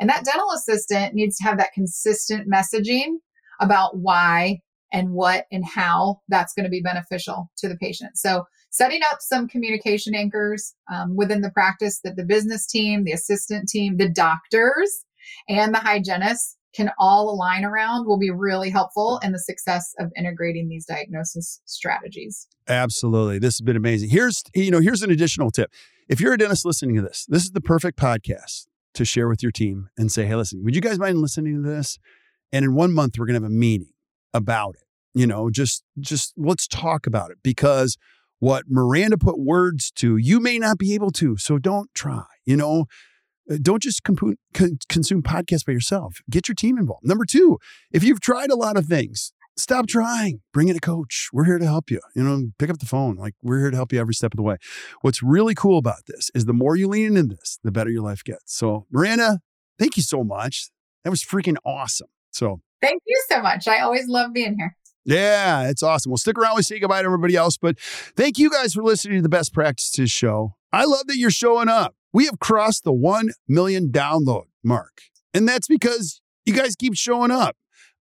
[0.00, 3.16] And that dental assistant needs to have that consistent messaging
[3.60, 4.60] about why
[4.92, 8.16] and what and how that's going to be beneficial to the patient.
[8.16, 13.12] So, setting up some communication anchors um, within the practice that the business team, the
[13.12, 15.04] assistant team, the doctors,
[15.48, 20.10] and the hygienists can all align around will be really helpful in the success of
[20.16, 22.46] integrating these diagnosis strategies.
[22.68, 23.38] Absolutely.
[23.38, 24.10] This has been amazing.
[24.10, 25.72] Here's, you know, here's an additional tip.
[26.08, 29.42] If you're a dentist listening to this, this is the perfect podcast to share with
[29.42, 31.98] your team and say, hey, listen, would you guys mind listening to this?
[32.52, 33.92] And in one month, we're going to have a meeting
[34.32, 34.84] about it.
[35.14, 37.96] You know, just just let's talk about it because
[38.38, 41.36] what Miranda put words to, you may not be able to.
[41.36, 42.24] So don't try.
[42.44, 42.86] You know,
[43.56, 44.36] don't just con-
[44.88, 46.20] consume podcasts by yourself.
[46.30, 47.06] Get your team involved.
[47.06, 47.58] Number two,
[47.92, 50.40] if you've tried a lot of things, stop trying.
[50.52, 51.28] Bring in a coach.
[51.32, 52.00] We're here to help you.
[52.14, 53.16] You know, pick up the phone.
[53.16, 54.56] Like we're here to help you every step of the way.
[55.00, 58.02] What's really cool about this is the more you lean into this, the better your
[58.02, 58.54] life gets.
[58.54, 59.40] So, Miranda,
[59.78, 60.70] thank you so much.
[61.04, 62.08] That was freaking awesome.
[62.30, 63.66] So, thank you so much.
[63.68, 64.76] I always love being here.
[65.04, 66.10] Yeah, it's awesome.
[66.10, 66.56] We'll stick around.
[66.56, 69.54] We say goodbye to everybody else, but thank you guys for listening to the Best
[69.54, 70.54] Practices Show.
[70.70, 71.94] I love that you're showing up.
[72.12, 75.02] We have crossed the 1 million download mark,
[75.34, 77.56] and that's because you guys keep showing up.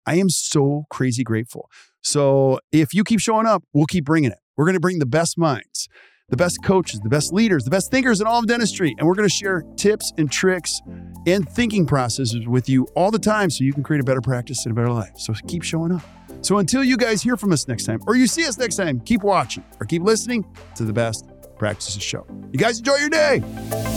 [0.06, 1.70] I am so crazy grateful.
[2.02, 4.38] So if you keep showing up, we'll keep bringing it.
[4.56, 5.90] We're going to bring the best minds,
[6.30, 8.96] the best coaches, the best leaders, the best thinkers in all of dentistry.
[8.98, 10.82] And we're going to share tips and tricks
[11.28, 14.66] and thinking processes with you all the time so you can create a better practice
[14.66, 15.12] and a better life.
[15.18, 16.02] So keep showing up.
[16.42, 19.02] So until you guys hear from us next time or you see us next time,
[19.02, 20.46] keep watching or keep listening
[20.76, 22.26] to the best practices show.
[22.52, 23.97] You guys enjoy your day.